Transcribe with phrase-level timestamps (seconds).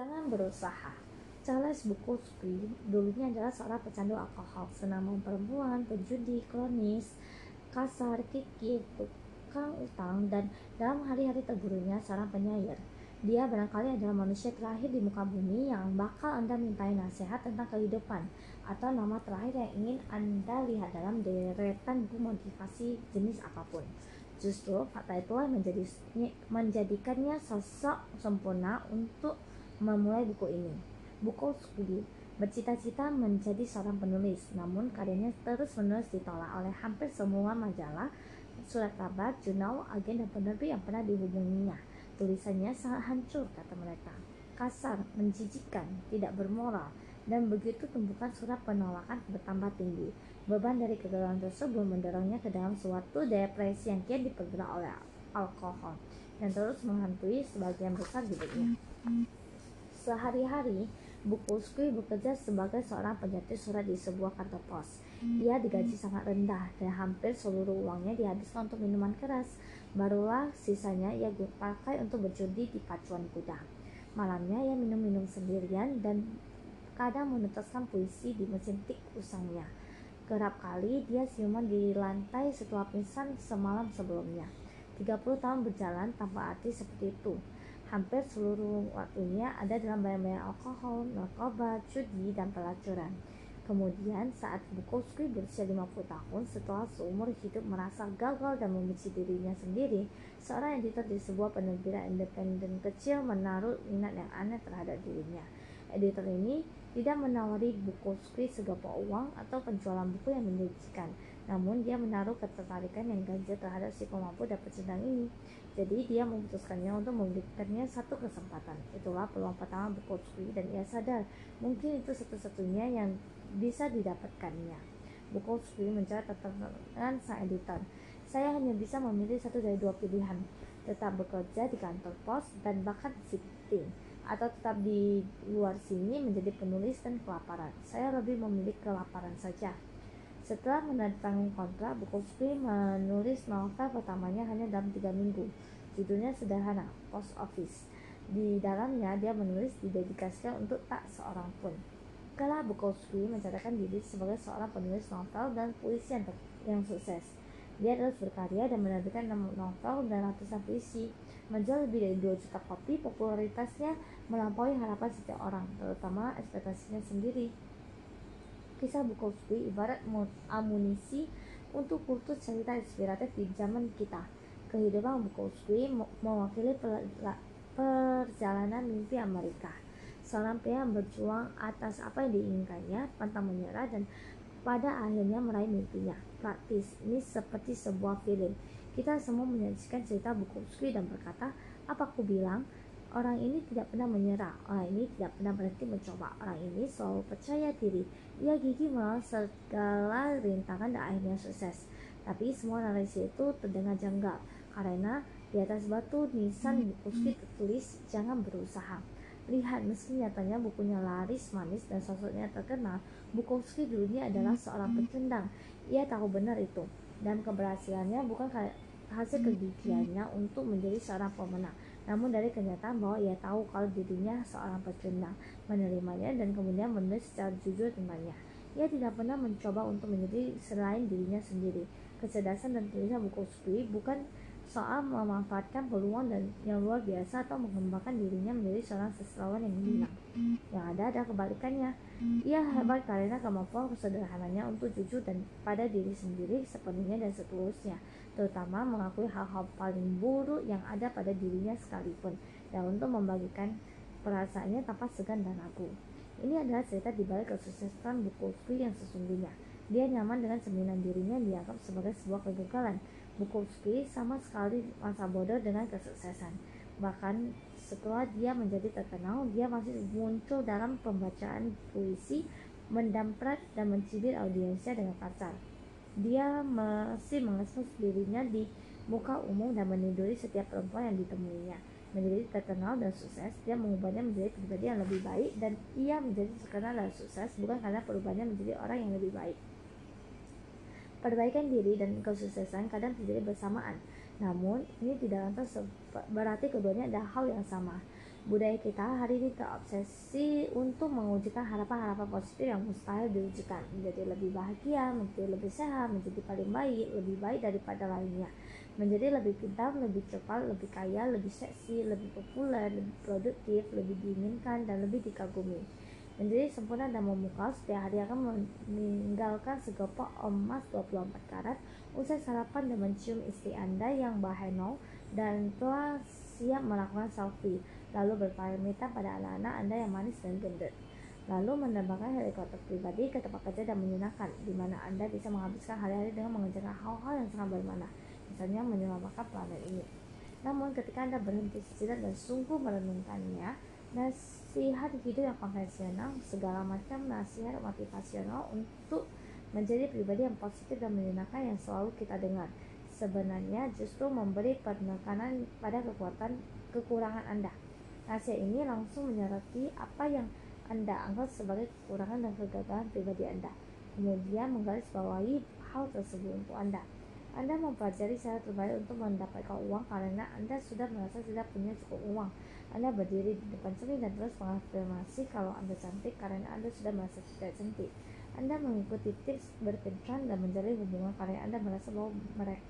[0.00, 0.96] Jangan berusaha.
[1.44, 7.20] Charles Bukowski dulunya adalah seorang pecandu alkohol, senang perempuan, penjudi, kronis,
[7.68, 10.48] kasar, kikir, tukang utang, dan
[10.80, 12.80] dalam hari-hari terburunya seorang penyair.
[13.20, 18.24] Dia barangkali adalah manusia terakhir di muka bumi yang bakal Anda mintai nasihat tentang kehidupan
[18.64, 23.84] atau nama terakhir yang ingin Anda lihat dalam deretan buku motivasi jenis apa pun.
[24.40, 25.84] Justru fakta itulah menjadi,
[26.48, 29.36] menjadikannya sosok sempurna untuk
[29.80, 30.74] memulai buku ini.
[31.24, 32.04] Bukowski
[32.40, 38.08] bercita-cita menjadi seorang penulis, namun karyanya terus-menerus ditolak oleh hampir semua majalah,
[38.64, 41.76] surat kabar, jurnal, agen, dan penerbit yang pernah dihubunginya.
[42.16, 44.12] Tulisannya sangat hancur, kata mereka.
[44.56, 46.92] Kasar, menjijikan, tidak bermoral,
[47.28, 50.08] dan begitu tumpukan surat penolakan bertambah tinggi.
[50.48, 54.92] Beban dari kegagalan tersebut mendorongnya ke dalam suatu depresi yang kian diperberat oleh
[55.36, 55.94] alkohol
[56.40, 58.74] dan terus menghantui sebagian besar hidupnya.
[60.10, 60.90] Sehari-hari,
[61.22, 64.98] Bukowski bekerja sebagai seorang penjati surat di sebuah kantor pos.
[65.22, 69.54] Ia digaji sangat rendah dan hampir seluruh uangnya dihabiskan untuk minuman keras.
[69.94, 71.30] Barulah sisanya ia
[71.62, 73.54] pakai untuk berjudi di pacuan kuda.
[74.18, 76.26] Malamnya ia minum-minum sendirian dan
[76.98, 79.70] kadang meneteskan puisi di mesin tik usangnya.
[80.26, 84.50] Kerap kali dia siuman di lantai setelah pingsan semalam sebelumnya.
[84.98, 87.38] 30 tahun berjalan tanpa arti seperti itu.
[87.90, 93.10] Hampir seluruh waktunya ada dalam bayang-bayang alkohol, narkoba, judi, dan pelacuran.
[93.66, 100.06] Kemudian saat Bukowski berusia 50 tahun setelah seumur hidup merasa gagal dan membenci dirinya sendiri,
[100.38, 105.42] seorang editor di sebuah penerbitan independen kecil menaruh minat yang aneh terhadap dirinya.
[105.90, 106.62] Editor ini
[106.94, 111.10] tidak menawari Bukowski seberapa uang atau penjualan buku yang menjanjikan,
[111.50, 115.26] namun dia menaruh ketertarikan yang ganjil terhadap si pemampu dapat sedang ini.
[115.78, 118.74] Jadi dia memutuskannya untuk memberikannya satu kesempatan.
[118.90, 121.22] Itulah peluang pertama Bukowski dan ia sadar
[121.62, 123.14] mungkin itu satu-satunya yang
[123.56, 124.78] bisa didapatkannya.
[125.30, 127.78] Bukowski mencari keterangan sang editor.
[128.26, 130.38] Saya hanya bisa memilih satu dari dua pilihan,
[130.86, 133.90] tetap bekerja di kantor pos dan bahkan sitting
[134.26, 135.18] atau tetap di
[135.50, 137.74] luar sini menjadi penulis dan kelaparan.
[137.82, 139.74] Saya lebih memilih kelaparan saja.
[140.50, 145.46] Setelah menandatangani kontrak, Bukowski menulis novel pertamanya hanya dalam tiga minggu.
[145.94, 147.86] Judulnya sederhana, Post Office.
[148.26, 151.70] Di dalamnya dia menulis didedikasikan untuk tak seorang pun.
[152.34, 156.26] Kala Bukowski mencatatkan diri sebagai seorang penulis novel dan puisi yang,
[156.66, 157.22] yang sukses.
[157.78, 161.14] Dia terus berkarya dan menerbitkan novel dan ratusan puisi.
[161.46, 163.94] Menjual lebih dari 2 juta kopi, popularitasnya
[164.26, 167.54] melampaui harapan setiap orang, terutama ekspektasinya sendiri.
[168.80, 170.00] Kisah Bukowski ibarat
[170.48, 171.28] amunisi
[171.76, 174.24] untuk kultus cerita inspiratif di zaman kita.
[174.72, 175.92] Kehidupan Bukowski
[176.24, 176.72] mewakili
[177.76, 179.68] perjalanan mimpi Amerika.
[180.24, 184.08] Seorang pria berjuang atas apa yang diinginkannya, pantang menyerah dan
[184.64, 186.16] pada akhirnya meraih mimpinya.
[186.40, 188.56] Praktis, ini seperti sebuah film
[188.96, 191.54] kita semua menyaksikan cerita Bukowski dan berkata,
[191.86, 192.66] apa aku bilang?
[193.10, 197.74] Orang ini tidak pernah menyerah, orang ini tidak pernah berhenti mencoba, orang ini selalu percaya
[197.74, 198.06] diri.
[198.38, 201.90] Ia gigih melawan segala rintangan dan akhirnya sukses.
[202.22, 204.38] Tapi semua narasi itu terdengar janggal,
[204.70, 209.02] karena di atas batu nisan Bukowski tertulis, jangan berusaha.
[209.50, 213.02] Lihat, meski nyatanya bukunya laris manis dan sosoknya terkenal,
[213.34, 215.50] Bukowski dulunya adalah seorang pecundang.
[215.90, 216.86] Ia tahu benar itu
[217.26, 218.46] dan keberhasilannya bukan
[219.10, 221.74] hasil kegigihannya untuk menjadi seorang pemenang
[222.10, 225.38] namun dari kenyataan bahwa ia tahu kalau dirinya seorang pecundang
[225.70, 228.34] menerimanya dan kemudian menulis secara jujur tentangnya
[228.74, 231.86] ia tidak pernah mencoba untuk menjadi selain dirinya sendiri
[232.18, 234.26] kecerdasan dan tulisan buku Sui bukan
[234.70, 240.08] soal memanfaatkan peluang dan yang luar biasa atau mengembangkan dirinya menjadi seorang sastrawan yang gila.
[240.70, 241.90] Yang ada ada kebalikannya.
[242.46, 247.98] Ia hebat karena kemampuan kesederhananya untuk jujur dan pada diri sendiri sepenuhnya dan setulusnya,
[248.38, 252.38] terutama mengakui hal-hal paling buruk yang ada pada dirinya sekalipun
[252.70, 253.76] dan untuk membagikan
[254.22, 255.90] perasaannya tanpa segan dan ragu.
[256.40, 259.52] Ini adalah cerita di balik kesuksesan buku yang sesungguhnya.
[259.90, 262.96] Dia nyaman dengan sembilan dirinya yang dianggap sebagai sebuah kegagalan
[263.40, 266.52] Bukowski sama sekali masa bodoh dengan kesuksesan.
[267.00, 272.44] Bahkan setelah dia menjadi terkenal, dia masih muncul dalam pembacaan puisi,
[272.92, 275.56] mendamprat dan mencibir audiensnya dengan kasar.
[276.20, 278.68] Dia masih mengesus dirinya di
[279.08, 281.78] muka umum dan meniduri setiap perempuan yang ditemuinya.
[282.10, 286.92] Menjadi terkenal dan sukses, dia mengubahnya menjadi pribadi yang lebih baik dan ia menjadi terkenal
[286.98, 289.56] dan sukses bukan karena perubahannya menjadi orang yang lebih baik.
[291.20, 294.00] Perbaikan diri dan kesuksesan kadang terjadi bersamaan,
[294.40, 295.76] namun ini tidak lantas
[296.32, 298.00] berarti keduanya ada hal yang sama.
[298.50, 305.14] Budaya kita hari ini terobsesi untuk mewujudkan harapan-harapan positif yang mustahil diwujudkan, menjadi lebih bahagia,
[305.14, 308.50] menjadi lebih sehat, menjadi paling baik, lebih baik daripada lainnya,
[308.98, 314.82] menjadi lebih pintar, lebih cepat, lebih kaya, lebih seksi, lebih populer, lebih produktif, lebih diinginkan,
[314.82, 315.78] dan lebih dikagumi.
[316.34, 321.78] Menjadi sempurna dan memukau setiap hari akan meninggalkan segopok emas 24 karat
[322.18, 324.98] usai sarapan dan mencium istri Anda yang bahenol
[325.38, 326.18] dan telah
[326.58, 327.78] siap melakukan selfie
[328.10, 330.90] lalu berpamitan pada anak-anak Anda yang manis dan gendut.
[331.50, 336.30] Lalu menerbangkan helikopter pribadi ke tempat kerja dan menyenangkan, di mana Anda bisa menghabiskan hari-hari
[336.30, 338.08] dengan mengerjakan hal-hal yang sangat bermakna,
[338.50, 340.04] misalnya menyelamatkan planet ini.
[340.62, 343.74] Namun ketika Anda berhenti sejenak dan sungguh merenungkannya,
[344.14, 349.26] nasihat hidup yang konvensional, segala macam nasihat motivasional untuk
[349.70, 352.66] menjadi pribadi yang positif dan menyenangkan yang selalu kita dengar
[353.20, 356.56] sebenarnya justru memberi penekanan pada kekuatan
[356.96, 357.68] kekurangan Anda.
[358.30, 360.46] Nasihat ini langsung menyoroti apa yang
[360.86, 363.74] Anda anggap sebagai kekurangan dan kegagalan pribadi Anda.
[364.14, 365.58] Kemudian menggarisbawahi
[365.90, 367.02] hal tersebut untuk Anda.
[367.58, 372.50] Anda mempelajari cara terbaik untuk mendapatkan uang karena Anda sudah merasa tidak punya cukup uang.
[372.94, 377.42] Anda berdiri di depan cermin dan terus mengafirmasi kalau Anda cantik karena Anda sudah merasa
[377.58, 378.14] tidak cantik.
[378.54, 382.86] Anda mengikuti tips berkencan dan menjalin hubungan karena Anda merasa bahwa mereka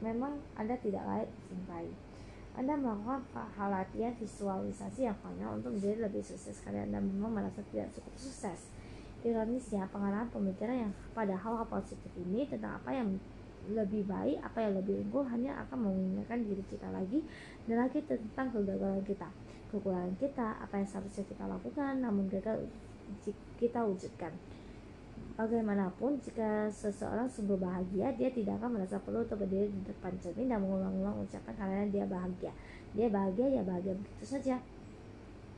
[0.00, 2.09] memang Anda tidak layak dicintai.
[2.58, 7.62] Anda melakukan hal latihan visualisasi yang konyol untuk menjadi lebih sukses karena Anda memang merasa
[7.70, 8.70] tidak cukup sukses.
[9.20, 13.20] Ironisnya, pengalaman pemikiran yang pada hal-hal positif ini tentang apa yang
[13.68, 17.20] lebih baik, apa yang lebih unggul hanya akan mengingatkan diri kita lagi
[17.68, 19.28] dan lagi tentang kegagalan kita,
[19.68, 22.64] kekurangan kita, apa yang seharusnya kita lakukan namun gagal
[23.60, 24.32] kita wujudkan.
[25.40, 30.52] Bagaimanapun, jika seseorang sungguh bahagia, dia tidak akan merasa perlu untuk berdiri di depan cermin
[30.52, 32.52] dan mengulang-ulang ucapan karena dia bahagia.
[32.92, 34.60] Dia bahagia, ya bahagia begitu saja.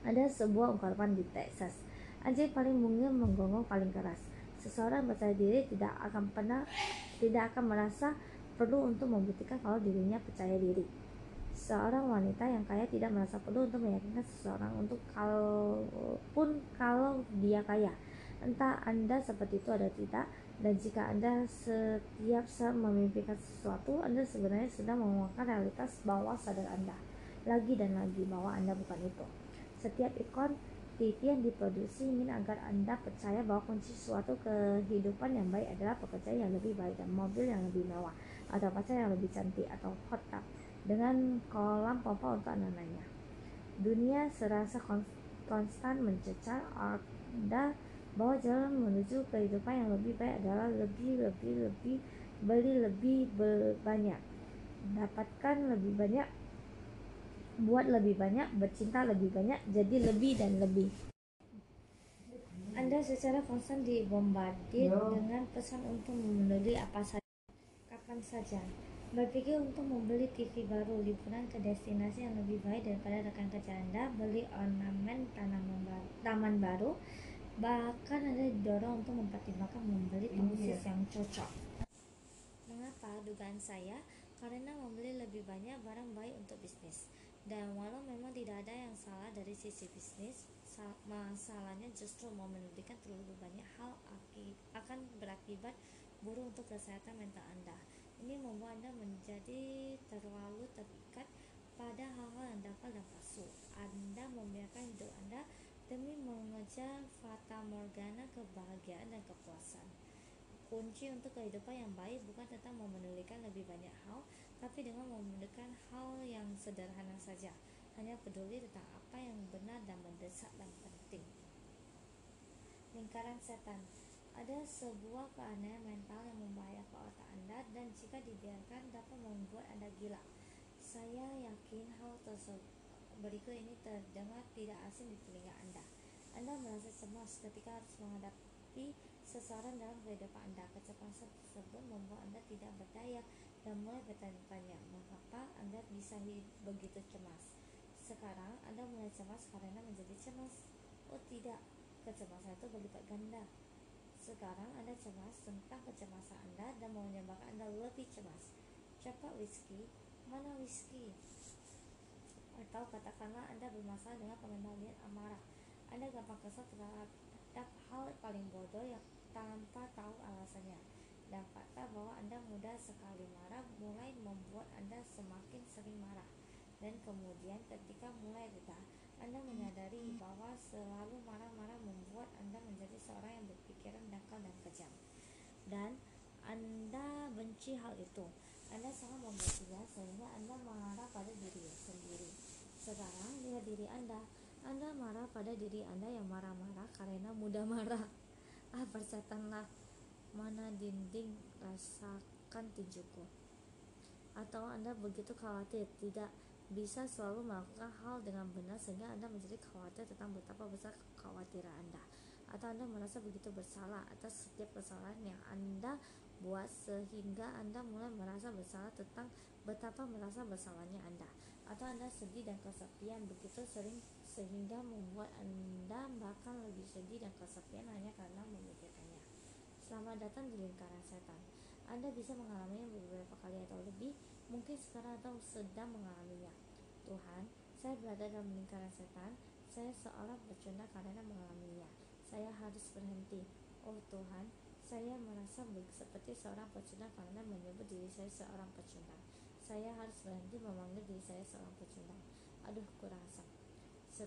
[0.07, 1.83] Ada sebuah ungkapan di Texas.
[2.23, 4.23] Anjing paling mungil menggonggong paling keras.
[4.63, 6.63] Seseorang percaya diri tidak akan pernah
[7.19, 8.15] tidak akan merasa
[8.55, 10.87] perlu untuk membuktikan kalau dirinya percaya diri.
[11.59, 17.91] Seorang wanita yang kaya tidak merasa perlu untuk meyakinkan seseorang untuk kalaupun kalau dia kaya
[18.43, 20.27] Entah Anda seperti itu atau tidak,
[20.59, 26.99] dan jika Anda setiap saat memimpikan sesuatu, Anda sebenarnya sedang menguangkan realitas bawah sadar Anda
[27.47, 29.27] lagi dan lagi bahwa Anda bukan itu.
[29.83, 30.55] Setiap ikon
[31.01, 36.47] TV yang diproduksi ingin agar Anda percaya bahwa kunci suatu kehidupan yang baik adalah pekerjaan
[36.47, 38.15] yang lebih baik dan mobil yang lebih mewah
[38.53, 40.23] atau pacar yang lebih cantik atau hot
[40.87, 43.03] dengan kolam pompa untuk anak-anaknya.
[43.83, 44.79] Dunia serasa
[45.49, 47.75] konstan mencecar Anda
[48.13, 51.97] bahwa jalan menuju kehidupan yang lebih baik adalah lebih lebih lebih
[52.43, 53.19] beli lebih
[53.81, 54.21] banyak
[54.99, 56.27] dapatkan lebih banyak
[57.63, 60.89] buat lebih banyak bercinta lebih banyak jadi lebih dan lebih.
[62.73, 67.23] Anda secara konstan dibombardir dengan pesan untuk membeli apa saja
[67.93, 68.61] kapan saja.
[69.13, 74.09] Berpikir untuk membeli TV baru liburan ke destinasi yang lebih baik daripada rekan kerja Anda
[74.17, 76.91] beli ornamen tanaman baru, taman baru
[77.61, 80.89] Bahkan ada didorong untuk mempertimbangkan membeli tongsis iya.
[80.89, 81.51] yang cocok.
[82.71, 84.01] Mengapa dugaan saya?
[84.41, 87.11] Karena membeli lebih banyak barang baik untuk bisnis.
[87.43, 90.47] Dan walau memang tidak ada yang salah dari sisi bisnis,
[91.11, 93.93] masalahnya justru mau menelitikan terlalu banyak hal
[94.79, 95.75] akan berakibat
[96.23, 97.77] buruk untuk kesehatan mental Anda.
[98.23, 101.27] Ini membuat Anda menjadi terlalu terikat
[101.75, 103.47] pada hal-hal yang dapat dan palsu.
[103.75, 105.43] Anda membiarkan hidup Anda
[105.91, 109.87] demi mengejar fata morgana kebahagiaan dan kepuasan.
[110.71, 114.25] Kunci untuk kehidupan yang baik bukan tentang memenulikan lebih banyak hal,
[114.63, 117.53] tapi dengan memenulikan hal yang sederhana saja.
[118.01, 121.25] Hanya peduli tentang apa yang benar dan mendesak dan penting.
[122.97, 123.81] Lingkaran setan
[124.33, 130.21] ada sebuah keanehan mental yang membahayakan otak Anda dan jika dibiarkan dapat membuat Anda gila.
[130.81, 132.82] Saya yakin hal tersebut
[133.21, 135.85] berikut ini terdengar tidak asing di telinga Anda.
[136.33, 138.97] Anda merasa cemas ketika harus menghadapi
[139.29, 140.65] seseorang dalam kehidupan Anda.
[140.73, 143.21] Kecemasan tersebut membuat Anda tidak berdaya
[143.63, 146.17] dan mulai bertanya-tanya, mengapa Anda bisa
[146.65, 147.55] begitu cemas?
[148.03, 150.65] Sekarang Anda mulai cemas karena menjadi cemas.
[151.13, 151.61] Oh tidak,
[152.09, 153.45] kecemasan itu berlipat ganda.
[154.19, 158.55] Sekarang Anda cemas tentang kecemasan Anda dan mau menyebabkan Anda lebih cemas.
[159.03, 159.91] Cepat whisky,
[160.31, 161.11] mana whisky?
[162.59, 165.43] Atau katakanlah Anda bermasalah dengan pengendalian amarah.
[165.93, 169.05] Anda gampang kesal terhadap hal paling bodoh yang
[169.37, 170.81] tanpa tahu alasannya.
[171.33, 176.29] Dan fakta bahwa Anda mudah sekali marah mulai membuat Anda semakin sering marah.
[176.81, 178.77] Dan kemudian ketika mulai reda,
[179.23, 184.93] Anda menyadari bahwa selalu marah-marah membuat Anda menjadi seorang yang berpikiran dangkal dan kejam.
[185.71, 185.91] Dan
[186.45, 188.27] Anda benci hal itu.
[188.73, 192.42] Anda sangat membencinya sehingga Anda marah pada diri sendiri.
[192.83, 194.19] Sekarang lihat diri Anda.
[194.67, 198.03] Anda marah pada diri Anda yang marah-marah karena mudah marah.
[198.73, 199.69] Ah, persetanlah
[200.33, 201.29] mana dinding
[201.61, 203.21] rasakan tinjuku.
[204.33, 206.33] Atau Anda begitu khawatir, tidak
[206.73, 212.01] bisa selalu melakukan hal dengan benar sehingga Anda menjadi khawatir tentang betapa besar kekhawatiran Anda
[212.49, 216.01] atau Anda merasa begitu bersalah atas setiap kesalahan yang Anda
[216.41, 219.29] buat sehingga Anda mulai merasa bersalah tentang
[219.69, 221.29] betapa merasa bersalahnya Anda
[221.73, 227.89] atau Anda sedih dan kesepian begitu sering sehingga membuat Anda bahkan lebih sedih dan kesepian
[227.89, 229.21] hanya karena memikirkannya
[229.81, 231.41] Selamat datang di lingkaran setan
[231.93, 234.17] anda bisa mengalaminya beberapa kali atau lebih,
[234.49, 236.49] mungkin sekarang atau sedang mengalaminya.
[237.05, 237.45] Tuhan,
[237.77, 239.37] saya berada dalam lingkaran setan,
[239.69, 241.85] saya seorang pecundang karena mengalaminya.
[242.25, 243.45] Saya harus berhenti.
[243.85, 244.49] Oh Tuhan,
[244.89, 249.21] saya merasa seperti seorang pecundang karena menyebut diri saya seorang pecundang.
[249.73, 252.21] Saya harus berhenti memanggil diri saya seorang pecundang.
[252.69, 253.41] Aduh, kurasa.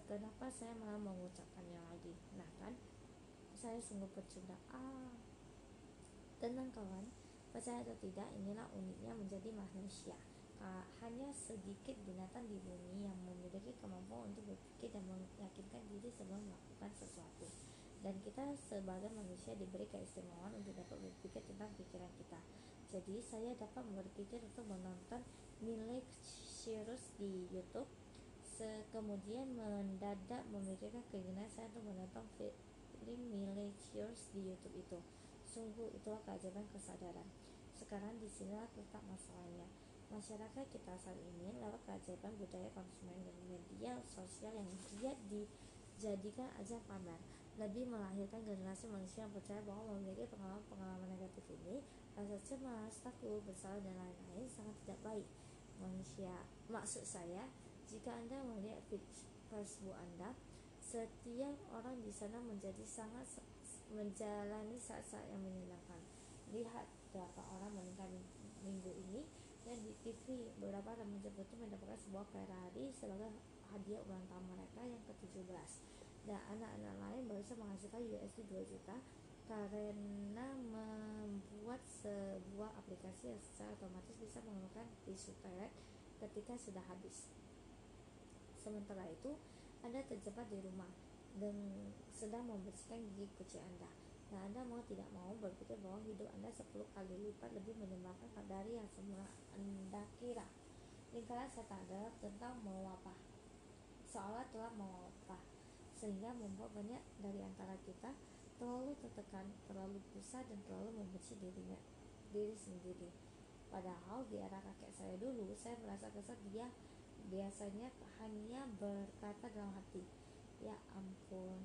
[0.09, 2.17] Kenapa saya malah mengucapkannya lagi?
[2.33, 2.73] Nah kan,
[3.53, 4.57] saya sungguh pecundang.
[4.73, 5.13] Ah,
[6.41, 7.05] tenang kawan
[7.53, 10.17] Percaya atau tidak, inilah uniknya menjadi manusia.
[11.05, 16.89] Hanya sedikit binatang di bumi yang memiliki kemampuan untuk berpikir dan meyakinkan diri sebelum melakukan
[16.97, 17.45] sesuatu.
[18.01, 22.41] Dan kita sebagai manusia diberi keistimewaan untuk dapat berpikir tentang pikiran kita.
[22.89, 25.21] Jadi saya dapat berpikir untuk menonton
[25.61, 27.89] Miley Cyrus di YouTube.
[28.95, 34.97] Kemudian mendadak memikirkan keinginan saya untuk menonton film Miley Cyrus di YouTube itu.
[35.43, 37.27] Sungguh itulah keajaiban kesadaran.
[37.75, 39.67] Sekarang di sinilah letak masalahnya.
[40.07, 46.79] Masyarakat kita saat ini lewat keajaiban budaya konsumen dan media sosial yang dia dijadikan aja
[46.87, 47.19] pamer
[47.55, 51.79] lebih melahirkan generasi manusia yang percaya bahwa memiliki pengalaman-pengalaman negatif ini
[52.15, 55.27] rasa cemas, takut, bersalah dan lain-lain sangat tidak baik
[55.79, 56.31] manusia
[56.71, 57.47] maksud saya
[57.87, 58.79] jika anda melihat
[59.47, 60.35] Facebook anda
[60.81, 63.27] setiap orang di sana menjadi sangat
[63.93, 66.01] menjalani saat-saat yang menyenangkan.
[66.53, 68.09] Lihat berapa orang meninggal
[68.61, 69.21] minggu ini
[69.65, 73.33] dan di TV beberapa remaja itu mendapatkan sebuah Ferrari sebagai
[73.73, 75.94] hadiah ulang tahun mereka yang ke-17
[76.25, 78.97] dan anak-anak lain baru saja menghasilkan USD 2 juta
[79.45, 85.69] karena membuat sebuah aplikasi yang secara otomatis bisa menggunakan tisu toilet
[86.17, 87.29] ketika sudah habis.
[88.57, 89.37] Sementara itu,
[89.85, 90.89] Anda terjebak di rumah
[91.37, 91.53] dan
[92.09, 93.89] sedang membersihkan gigi kucing Anda.
[94.33, 96.65] Dan Anda mau tidak mau berpikir bahwa hidup Anda 10
[96.97, 100.49] kali lipat lebih menyenangkan dari yang semula Anda kira.
[101.13, 103.13] Lingkaran setan adalah tentang mau apa.
[104.09, 105.05] Seolah telah mau.
[105.95, 108.11] Sehingga membuat banyak dari antara kita
[108.59, 111.79] terlalu tertekan, terlalu pusat dan terlalu membenci dirinya,
[112.31, 113.09] diri sendiri.
[113.71, 116.67] Padahal di era kakek saya dulu, saya merasa kesal dia
[117.25, 117.89] biasanya
[118.21, 120.05] hanya berkata dalam hati,
[120.61, 121.57] ya ampun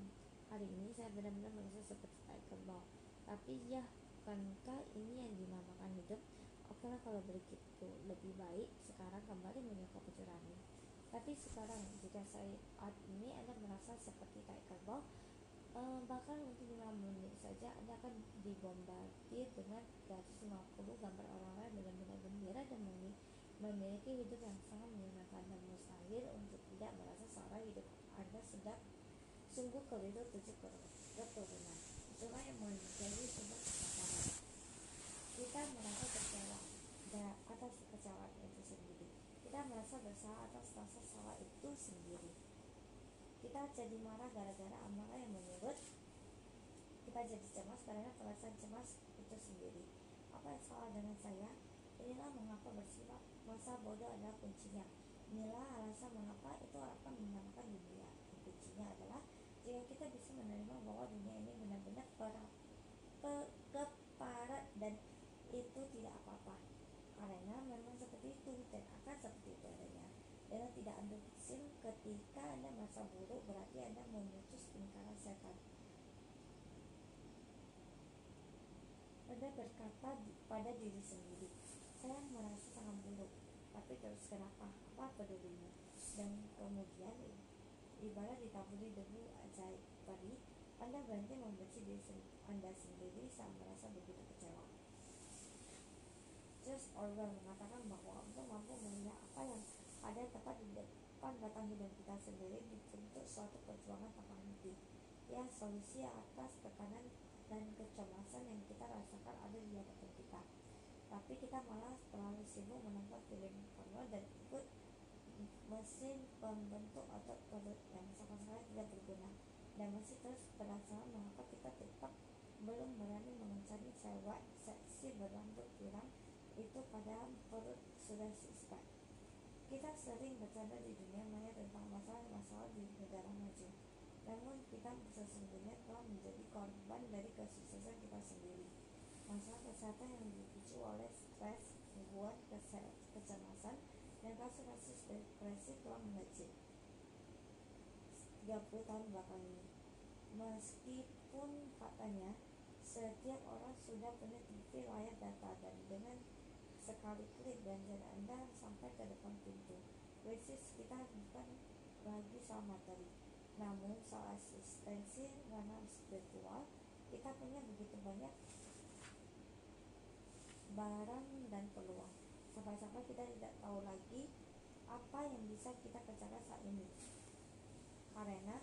[0.51, 2.83] hari ini saya benar-benar merasa seperti tai kerbau
[3.31, 3.87] tapi ya
[4.21, 6.19] bukankah ini yang dinamakan hidup?
[6.67, 10.59] Oke kalau begitu lebih baik sekarang kembali menyuka kecurangan
[11.11, 15.03] tapi sekarang jika saya saat ini anda merasa seperti tai kerbau
[15.75, 18.15] eh, bahkan untuk 5 menit saja anda akan
[18.47, 22.81] dibombardir dengan 350 gambar orang-orang dengan benar gembira dan
[23.61, 27.87] memiliki hidup yang sangat menyenangkan dan mustahil untuk tidak merasa seorang hidup
[28.17, 28.81] anda sedang
[29.51, 30.57] sungguh keliru tujuh
[31.19, 31.79] keturunan
[32.17, 34.37] itulah yang menjadi sebuah kesalahan
[35.37, 36.61] kita merasa kecewa
[37.61, 39.07] atas kekecewaan itu sendiri.
[39.45, 42.29] Kita merasa bersalah atas rasa salah itu sendiri.
[43.41, 45.81] Kita jadi marah gara-gara amarah yang menyebut
[47.09, 49.85] kita jadi cemas karena perasaan cemas itu sendiri.
[50.37, 51.51] Apa yang salah dengan saya?
[51.99, 53.19] Inilah mengapa bersifat
[53.49, 54.85] masa bodoh adalah kuncinya.
[55.33, 58.07] Inilah alasan mengapa itu akan menamakan dunia.
[58.45, 59.25] Kuncinya adalah
[59.65, 62.51] jika kita bisa menerima bahwa dunia ini benar-benar keparat
[64.81, 64.97] dan
[65.53, 66.57] itu tidak apa-apa.
[67.21, 70.07] Karena memang seperti itu dan akan seperti itu adanya.
[70.49, 71.21] Dengan tidak ambil
[71.51, 75.59] pusing ketika anda merasa buruk berarti anda memutus lingkaran setan.
[79.27, 80.11] Anda berkata
[80.47, 81.51] pada diri sendiri
[81.99, 83.35] saya merasa sangat buruk
[83.75, 84.71] tapi terus kenapa?
[84.95, 85.75] Apa pedulinya
[86.15, 87.19] dan kemudian
[87.99, 90.39] ibarat ditaburi debu ajaib padi
[90.79, 94.71] anda berhenti membenci diri anda sendiri saat merasa begitu kecewa.
[96.63, 99.63] Just Orwell mengatakan bahwa untuk mampu melihat apa yang
[100.07, 104.73] ada tepat di kehidupan batang hidup kita sendiri dituntut suatu perjuangan tanpa henti.
[105.29, 107.13] Ya, solusi atas tekanan
[107.45, 110.41] dan kecemasan yang kita rasakan ada di hadapan kita.
[111.13, 114.65] Tapi kita malah terlalu sibuk menonton film porno dan ikut
[115.69, 119.29] mesin pembentuk otot perut yang sama sekali tidak berguna
[119.77, 122.17] dan masih terus penasaran mengapa kita tetap
[122.65, 126.09] belum berani mengencani cewek seksi berambut pirang
[126.57, 128.61] itu pada perut sudah six
[129.71, 133.71] kita sering bercanda di dunia maya tentang masalah-masalah di negara maju.
[134.27, 138.67] Namun kita sesungguhnya telah menjadi korban dari kesuksesan kita sendiri.
[139.31, 142.35] Masalah kesehatan yang dipicu oleh stres, gangguan
[143.15, 143.79] kecemasan,
[144.27, 146.51] dan kasus-kasus depresi telah melejit
[148.43, 149.65] 30 tahun belakang ini.
[150.35, 152.35] Meskipun faktanya
[152.83, 156.19] setiap orang sudah punya TV layar data dan dengan
[156.91, 159.79] sekali klik belanjaan Anda sampai ke depan pintu.
[160.27, 161.47] Krisis kita bukan
[162.03, 163.07] lagi soal materi,
[163.55, 166.67] namun soal asistensi ranah spiritual.
[167.11, 168.31] Kita punya begitu banyak
[170.75, 172.15] barang dan peluang.
[172.55, 174.27] Sampai-sampai kita tidak tahu lagi
[174.91, 176.87] apa yang bisa kita kerjakan saat ini.
[178.15, 178.59] Karena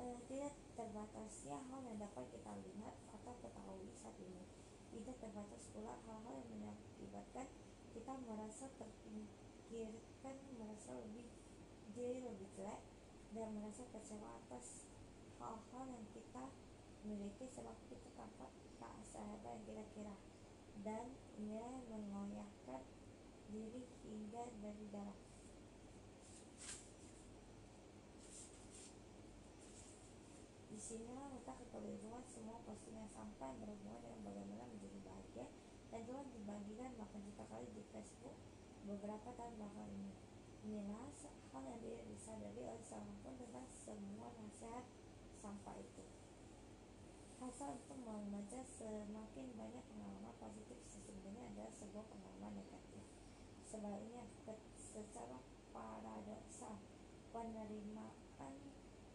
[0.00, 4.59] eh, tidak terbatasnya hal yang dapat kita lihat atau ketahui saat ini.
[4.90, 7.46] Tidak terbatas pula hal-hal yang mengakibatkan
[7.94, 11.26] kita merasa terpinggirkan, merasa lebih
[11.94, 12.82] diri lebih jelek
[13.34, 14.86] dan merasa kecewa atas
[15.38, 16.44] hal-hal yang kita
[17.06, 20.14] miliki sebab kita tampak tak sehebat yang kita kira
[20.82, 21.06] dan
[21.38, 22.04] inilah yang
[23.50, 25.18] diri hingga dari dalam.
[30.70, 35.46] Di sinilah letak kekeliruan semua postingan sampai berhubungan dengan bagaimana menjadi bahagia
[35.90, 38.38] dan telah dibagikan bahkan juta kali di Facebook
[38.86, 40.14] beberapa tahun belakang ini.
[40.62, 41.10] Inilah
[41.50, 42.78] hal yang tidak disadari oleh
[43.26, 44.86] pun tentang semua nasihat
[45.42, 46.06] sampah itu.
[47.42, 53.02] Hasal untuk mengejar semakin banyak pengalaman positif sesungguhnya adalah sebuah pengalaman negatif.
[53.66, 54.22] Sebaliknya,
[54.78, 55.42] secara
[55.74, 56.78] paradoksal,
[57.34, 58.54] penerimaan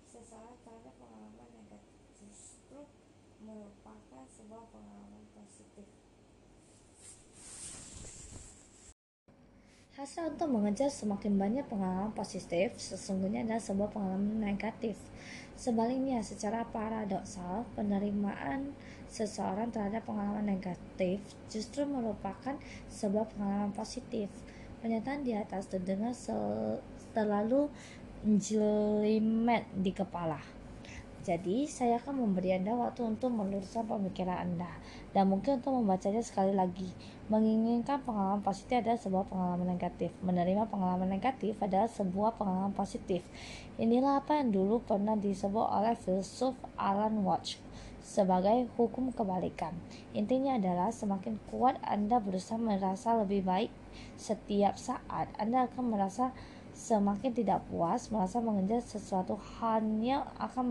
[0.04, 0.95] seseorang terhadap
[3.45, 5.86] merupakan sebuah pengalaman positif.
[9.95, 14.99] Hasrat untuk mengejar semakin banyak pengalaman positif sesungguhnya adalah sebuah pengalaman negatif.
[15.55, 18.75] Sebaliknya, secara paradoksal, penerimaan
[19.08, 22.60] seseorang terhadap pengalaman negatif justru merupakan
[22.91, 24.27] sebuah pengalaman positif.
[24.84, 26.12] Pernyataan di atas terdengar
[27.15, 27.71] terlalu
[28.25, 30.55] jelimet di kepala.
[31.26, 34.70] Jadi, saya akan memberi Anda waktu untuk meluruskan pemikiran Anda
[35.10, 36.94] dan mungkin untuk membacanya sekali lagi.
[37.34, 40.14] Menginginkan pengalaman positif adalah sebuah pengalaman negatif.
[40.22, 43.26] Menerima pengalaman negatif adalah sebuah pengalaman positif.
[43.82, 47.58] Inilah apa yang dulu pernah disebut oleh filsuf Alan Watts
[48.06, 49.74] sebagai hukum kebalikan.
[50.14, 53.74] Intinya adalah semakin kuat Anda berusaha merasa lebih baik
[54.14, 56.38] setiap saat, Anda akan merasa
[56.76, 60.66] semakin tidak puas merasa mengejar sesuatu hanya akan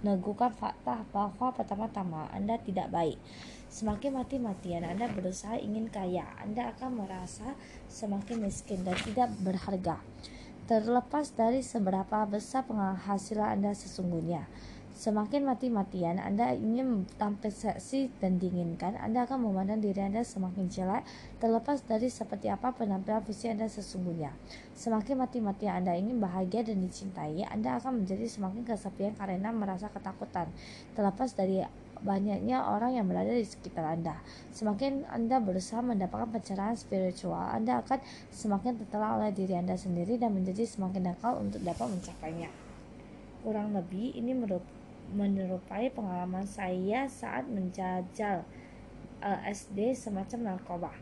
[0.00, 3.20] meneguhkan fakta bahwa pertama-tama Anda tidak baik.
[3.68, 7.52] Semakin mati-matian Anda berusaha ingin kaya, Anda akan merasa
[7.92, 10.00] semakin miskin dan tidak berharga.
[10.64, 14.48] Terlepas dari seberapa besar penghasilan Anda sesungguhnya,
[14.92, 21.08] Semakin mati-matian Anda ingin tampil seksi dan diinginkan, Anda akan memandang diri Anda semakin jelek
[21.40, 24.36] terlepas dari seperti apa penampilan fisik Anda sesungguhnya.
[24.76, 30.52] Semakin mati-matian Anda ingin bahagia dan dicintai, Anda akan menjadi semakin kesepian karena merasa ketakutan
[30.92, 31.64] terlepas dari
[32.04, 34.20] banyaknya orang yang berada di sekitar Anda.
[34.52, 37.96] Semakin Anda berusaha mendapatkan pencerahan spiritual, Anda akan
[38.28, 42.52] semakin tertelah oleh diri Anda sendiri dan menjadi semakin nakal untuk dapat mencapainya.
[43.42, 44.81] Kurang lebih ini merupakan
[45.12, 48.42] menyerupai pengalaman saya saat menjajal
[49.22, 50.92] LSD semacam narkoba.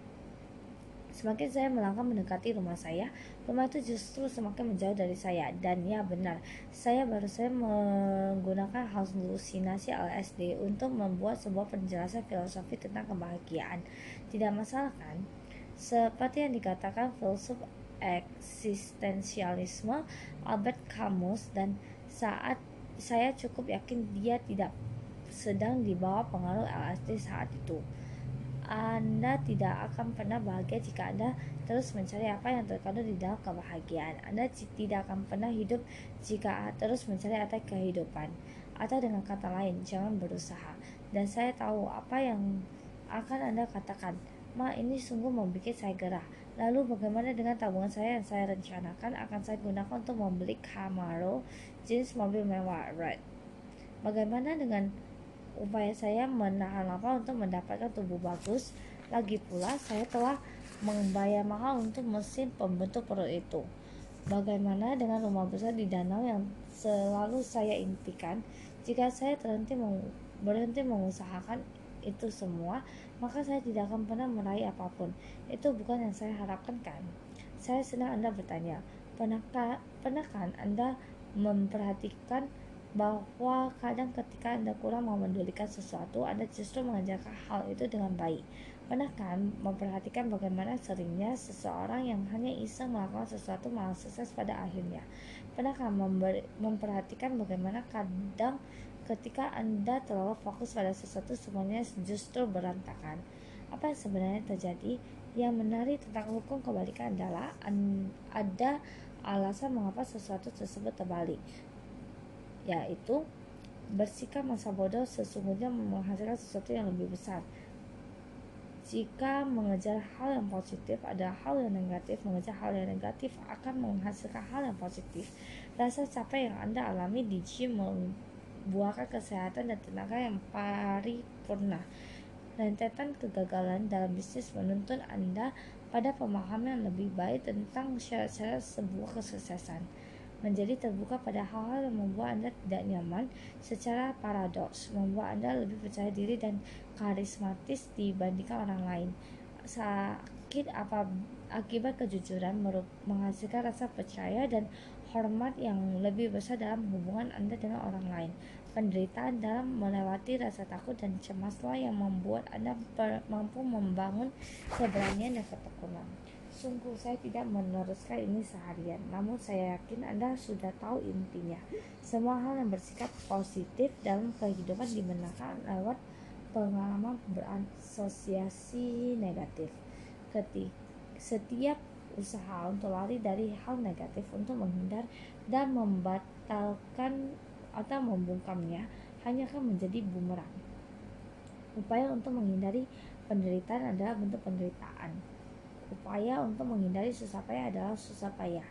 [1.10, 3.10] Semakin saya melangkah mendekati rumah saya,
[3.42, 5.50] rumah itu justru semakin menjauh dari saya.
[5.58, 6.38] Dan ya benar,
[6.70, 13.82] saya baru saja menggunakan halusinasi LSD untuk membuat sebuah penjelasan filosofi tentang kebahagiaan.
[14.30, 15.26] Tidak masalah kan?
[15.74, 17.58] Seperti yang dikatakan filsuf
[18.00, 20.08] eksistensialisme
[20.46, 21.76] Albert Camus dan
[22.08, 22.56] saat
[23.00, 24.70] saya cukup yakin dia tidak
[25.32, 27.80] sedang dibawa pengaruh LSD saat itu.
[28.70, 31.34] Anda tidak akan pernah bahagia jika Anda
[31.66, 34.22] terus mencari apa yang terkandung di dalam kebahagiaan.
[34.22, 34.46] Anda
[34.78, 35.82] tidak akan pernah hidup
[36.22, 38.30] jika terus mencari arti kehidupan.
[38.78, 40.78] Atau dengan kata lain, jangan berusaha.
[41.10, 42.62] Dan saya tahu apa yang
[43.10, 44.14] akan Anda katakan.
[44.54, 46.26] Ma, ini sungguh membuat saya gerah.
[46.58, 51.46] Lalu bagaimana dengan tabungan saya yang saya rencanakan akan saya gunakan untuk membeli Camaro
[51.86, 53.22] jenis mobil mewah Red.
[54.00, 54.90] Bagaimana dengan
[55.60, 58.72] upaya saya menahan lapar untuk mendapatkan tubuh bagus?
[59.12, 60.38] Lagi pula saya telah
[60.80, 63.62] membayar mahal untuk mesin pembentuk perut itu.
[64.28, 68.40] Bagaimana dengan rumah besar di danau yang selalu saya impikan?
[68.84, 69.76] Jika saya terhenti
[70.40, 71.60] berhenti mengusahakan
[72.00, 72.80] itu semua,
[73.20, 75.12] maka saya tidak akan pernah meraih apa pun.
[75.46, 77.04] Itu bukan yang saya harapkan kan?
[77.60, 78.80] Saya senang Anda bertanya,
[79.20, 80.96] pernahkah, pernah kan Anda
[81.36, 82.48] memperhatikan
[82.90, 88.42] bahwa kadang ketika Anda kurang memedulikan sesuatu, Anda justru mengajarkan hal itu dengan baik.
[88.90, 95.06] Pernah kan memperhatikan bagaimana seringnya seseorang yang hanya iseng melakukan sesuatu malah sukses pada akhirnya?
[95.54, 95.94] Pernah kan
[96.58, 98.58] memperhatikan bagaimana kadang
[99.10, 103.18] ketika Anda terlalu fokus pada sesuatu semuanya justru berantakan.
[103.74, 105.02] Apa yang sebenarnya terjadi?
[105.34, 107.50] Yang menarik tentang hukum kebalikan adalah
[108.30, 108.78] ada
[109.26, 111.42] alasan mengapa sesuatu tersebut terbalik,
[112.66, 113.26] yaitu
[113.90, 117.42] bersikap masa bodoh sesungguhnya menghasilkan sesuatu yang lebih besar.
[118.90, 124.42] Jika mengejar hal yang positif ada hal yang negatif, mengejar hal yang negatif akan menghasilkan
[124.50, 125.30] hal yang positif.
[125.78, 127.78] Rasa capek yang Anda alami di gym
[128.68, 131.80] buahkan kesehatan dan tenaga yang paripurna.
[132.60, 135.56] Rentetan kegagalan dalam bisnis menuntun Anda
[135.88, 139.82] pada pemahaman yang lebih baik tentang syarat-syarat sebuah kesuksesan.
[140.40, 143.24] Menjadi terbuka pada hal-hal yang membuat Anda tidak nyaman
[143.60, 146.60] secara paradoks, membuat Anda lebih percaya diri dan
[146.96, 149.08] karismatis dibandingkan orang lain.
[149.64, 151.08] Sakit apa
[151.52, 152.62] akibat kejujuran
[153.04, 154.70] menghasilkan rasa percaya dan
[155.10, 158.32] hormat yang lebih besar dalam hubungan Anda dengan orang lain.
[158.70, 162.78] Penderitaan dalam melewati rasa takut dan cemaslah yang membuat Anda
[163.26, 164.30] mampu membangun
[164.70, 166.06] keberanian dan ketekunan.
[166.54, 171.58] Sungguh saya tidak meneruskan ini seharian, namun saya yakin Anda sudah tahu intinya.
[171.98, 175.98] Semua hal yang bersikap positif dalam kehidupan dimenangkan lewat
[176.54, 179.70] pengalaman berasosiasi negatif.
[180.30, 181.76] Ketika setiap
[182.18, 185.06] usaha untuk lari dari hal negatif untuk menghindar
[185.46, 187.34] dan membatalkan
[187.70, 188.86] atau membungkamnya
[189.22, 190.54] hanya akan menjadi bumerang.
[191.78, 192.82] Upaya untuk menghindari
[193.30, 195.14] penderitaan adalah bentuk penderitaan.
[195.90, 198.64] Upaya untuk menghindari susah payah adalah susah payah.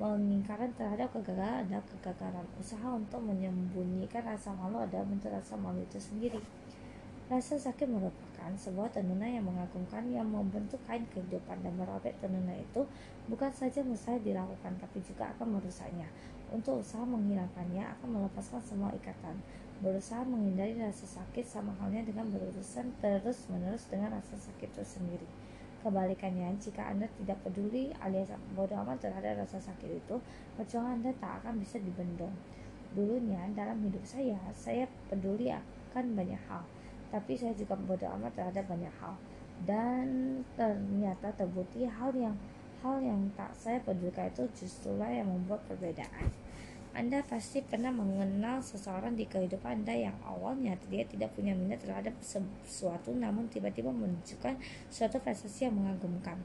[0.00, 2.46] Mengingkarkan terhadap kegagalan adalah kegagalan.
[2.56, 6.40] Usaha untuk menyembunyikan rasa malu adalah bentuk rasa malu itu sendiri.
[7.28, 12.82] Rasa sakit merupakan sebuah tenunan yang mengagumkan yang membentuk kain kehidupan dan merobek tenunan itu
[13.30, 16.10] bukan saja mustahil dilakukan tapi juga akan merusaknya.
[16.50, 19.38] Untuk usaha menghilangkannya akan melepaskan semua ikatan.
[19.78, 25.28] Berusaha menghindari rasa sakit sama halnya dengan berurusan terus-menerus dengan rasa sakit itu sendiri.
[25.82, 30.22] Kebalikannya, jika Anda tidak peduli alias bodoh amat terhadap rasa sakit itu,
[30.54, 32.30] perjuangan Anda tak akan bisa dibendung.
[32.94, 36.62] Dulunya dalam hidup saya, saya peduli akan banyak hal
[37.12, 39.14] tapi saya juga bodoh amat terhadap banyak hal
[39.68, 42.34] dan ternyata terbukti hal yang
[42.82, 46.34] hal yang tak saya pedulikan itu justrulah yang membuat perbedaan.
[46.92, 52.12] Anda pasti pernah mengenal seseorang di kehidupan Anda yang awalnya dia tidak punya minat terhadap
[52.20, 54.60] sesuatu namun tiba-tiba menunjukkan
[54.92, 56.36] suatu prestasi yang mengagumkan.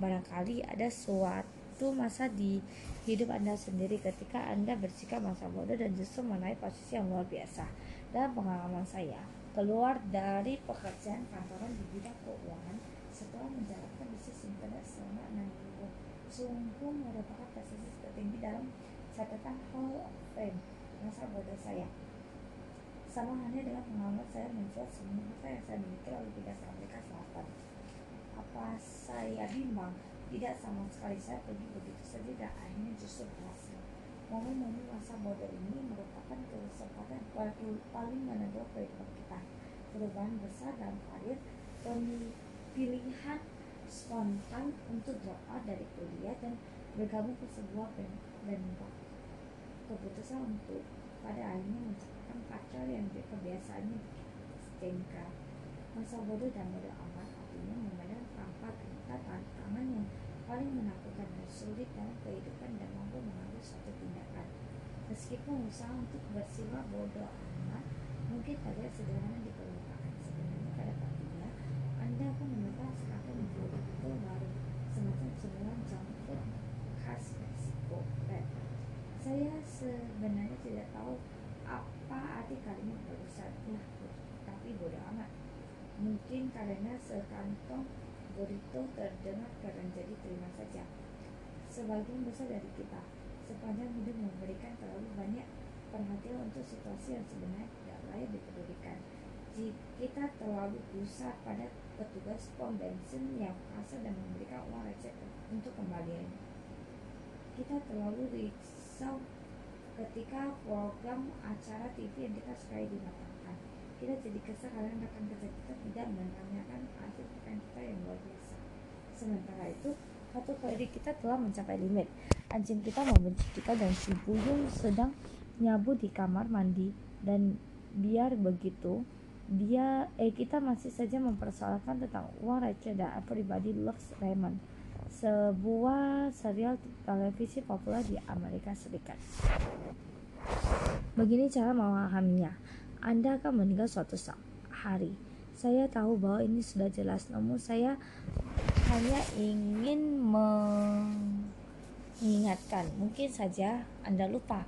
[0.00, 2.64] Barangkali ada suatu masa di
[3.04, 7.68] hidup Anda sendiri ketika Anda bersikap masa bodoh dan justru menaik posisi yang luar biasa.
[8.08, 12.78] Dalam pengalaman saya, keluar dari pekerjaan kantoran di bidang keuangan
[13.10, 15.86] setelah menjalankan bisnis internet selama enam minggu.
[16.30, 18.70] Sungguh merupakan prestasi tertinggi dalam
[19.10, 20.58] catatan Hall of Fame
[21.00, 21.88] masa bodoh saya.
[23.10, 26.98] Sama halnya dengan pengalaman saya menjual semua harta yang saya miliki lalu tidak ke Amerika
[27.02, 27.46] Selatan.
[28.38, 29.94] Apa saya bimbang?
[30.30, 33.69] Tidak sama sekali saya pergi begitu saja dan akhirnya justru berhasil.
[34.30, 39.42] Momen-momen masa bodoh ini merupakan kesempatan paling menentukan kehidupan kita.
[39.90, 41.34] Perubahan besar dalam karir,
[42.70, 43.42] pilihan
[43.90, 46.54] spontan untuk drop out dari kuliah dan
[46.94, 48.14] bergabung ke sebuah band
[49.90, 50.86] Keputusan untuk
[51.26, 53.98] pada akhirnya menciptakan pacar yang kebiasaannya
[54.62, 55.26] stengka.
[55.98, 58.78] Masa bodoh dan bodoh amat artinya memandang tanpa
[59.10, 60.06] tantangan yang
[60.46, 64.48] paling menakutkan dan sulit dalam kehidupan dan mampu mengambil suatu tindakan.
[65.10, 67.84] Meskipun usaha untuk bersifat bodoh amat
[68.30, 71.50] mungkin terlihat sederhana di permukaan, sebenarnya pada partinya
[71.98, 74.48] Anda akan menemukan serangkaian betul baru
[74.94, 76.40] semacam sebuah jangkut
[77.02, 77.98] khas Meksiko.
[79.20, 81.20] Saya sebenarnya tidak tahu
[81.68, 83.82] apa arti kalimat barusan ya,
[84.48, 85.28] tapi bodoh amat.
[86.00, 87.84] Mungkin karena sekantong
[88.32, 90.88] burrito terdengar keren jadi terima saja.
[91.68, 93.04] Sebagian besar dari kita
[93.50, 95.46] sepanjang hidup memberikan terlalu banyak
[95.90, 98.98] perhatian untuk situasi yang sebenarnya tidak layak dipedulikan.
[99.50, 101.66] Jika kita terlalu besar pada
[101.98, 105.12] petugas pom bensin yang kasar dan memberikan uang receh
[105.50, 106.30] untuk kembalian.
[107.58, 109.20] Kita terlalu risau
[110.00, 113.56] ketika program acara TV yang kita sukai dimatangkan.
[114.00, 118.56] Kita jadi kesal karena rekan kerja kita tidak menanyakan akhir pekan kita yang luar biasa.
[119.12, 119.90] Sementara itu,
[120.30, 122.06] kartu kredit kita telah mencapai limit.
[122.50, 125.14] Anjing kita membenci kita dan si buyung sedang
[125.60, 126.90] nyabu di kamar mandi
[127.20, 127.54] dan
[127.94, 129.04] biar begitu
[129.50, 134.62] dia eh kita masih saja mempersoalkan tentang uang receh dan pribadi Lux Raymond
[135.10, 139.18] sebuah serial televisi populer di Amerika Serikat.
[141.18, 142.54] Begini cara memahaminya.
[143.02, 144.14] Anda akan meninggal suatu
[144.70, 145.29] hari.
[145.60, 148.00] Saya tahu bahwa ini sudah jelas, namun saya
[148.88, 152.88] hanya ingin mengingatkan.
[152.96, 154.64] Mungkin saja Anda lupa.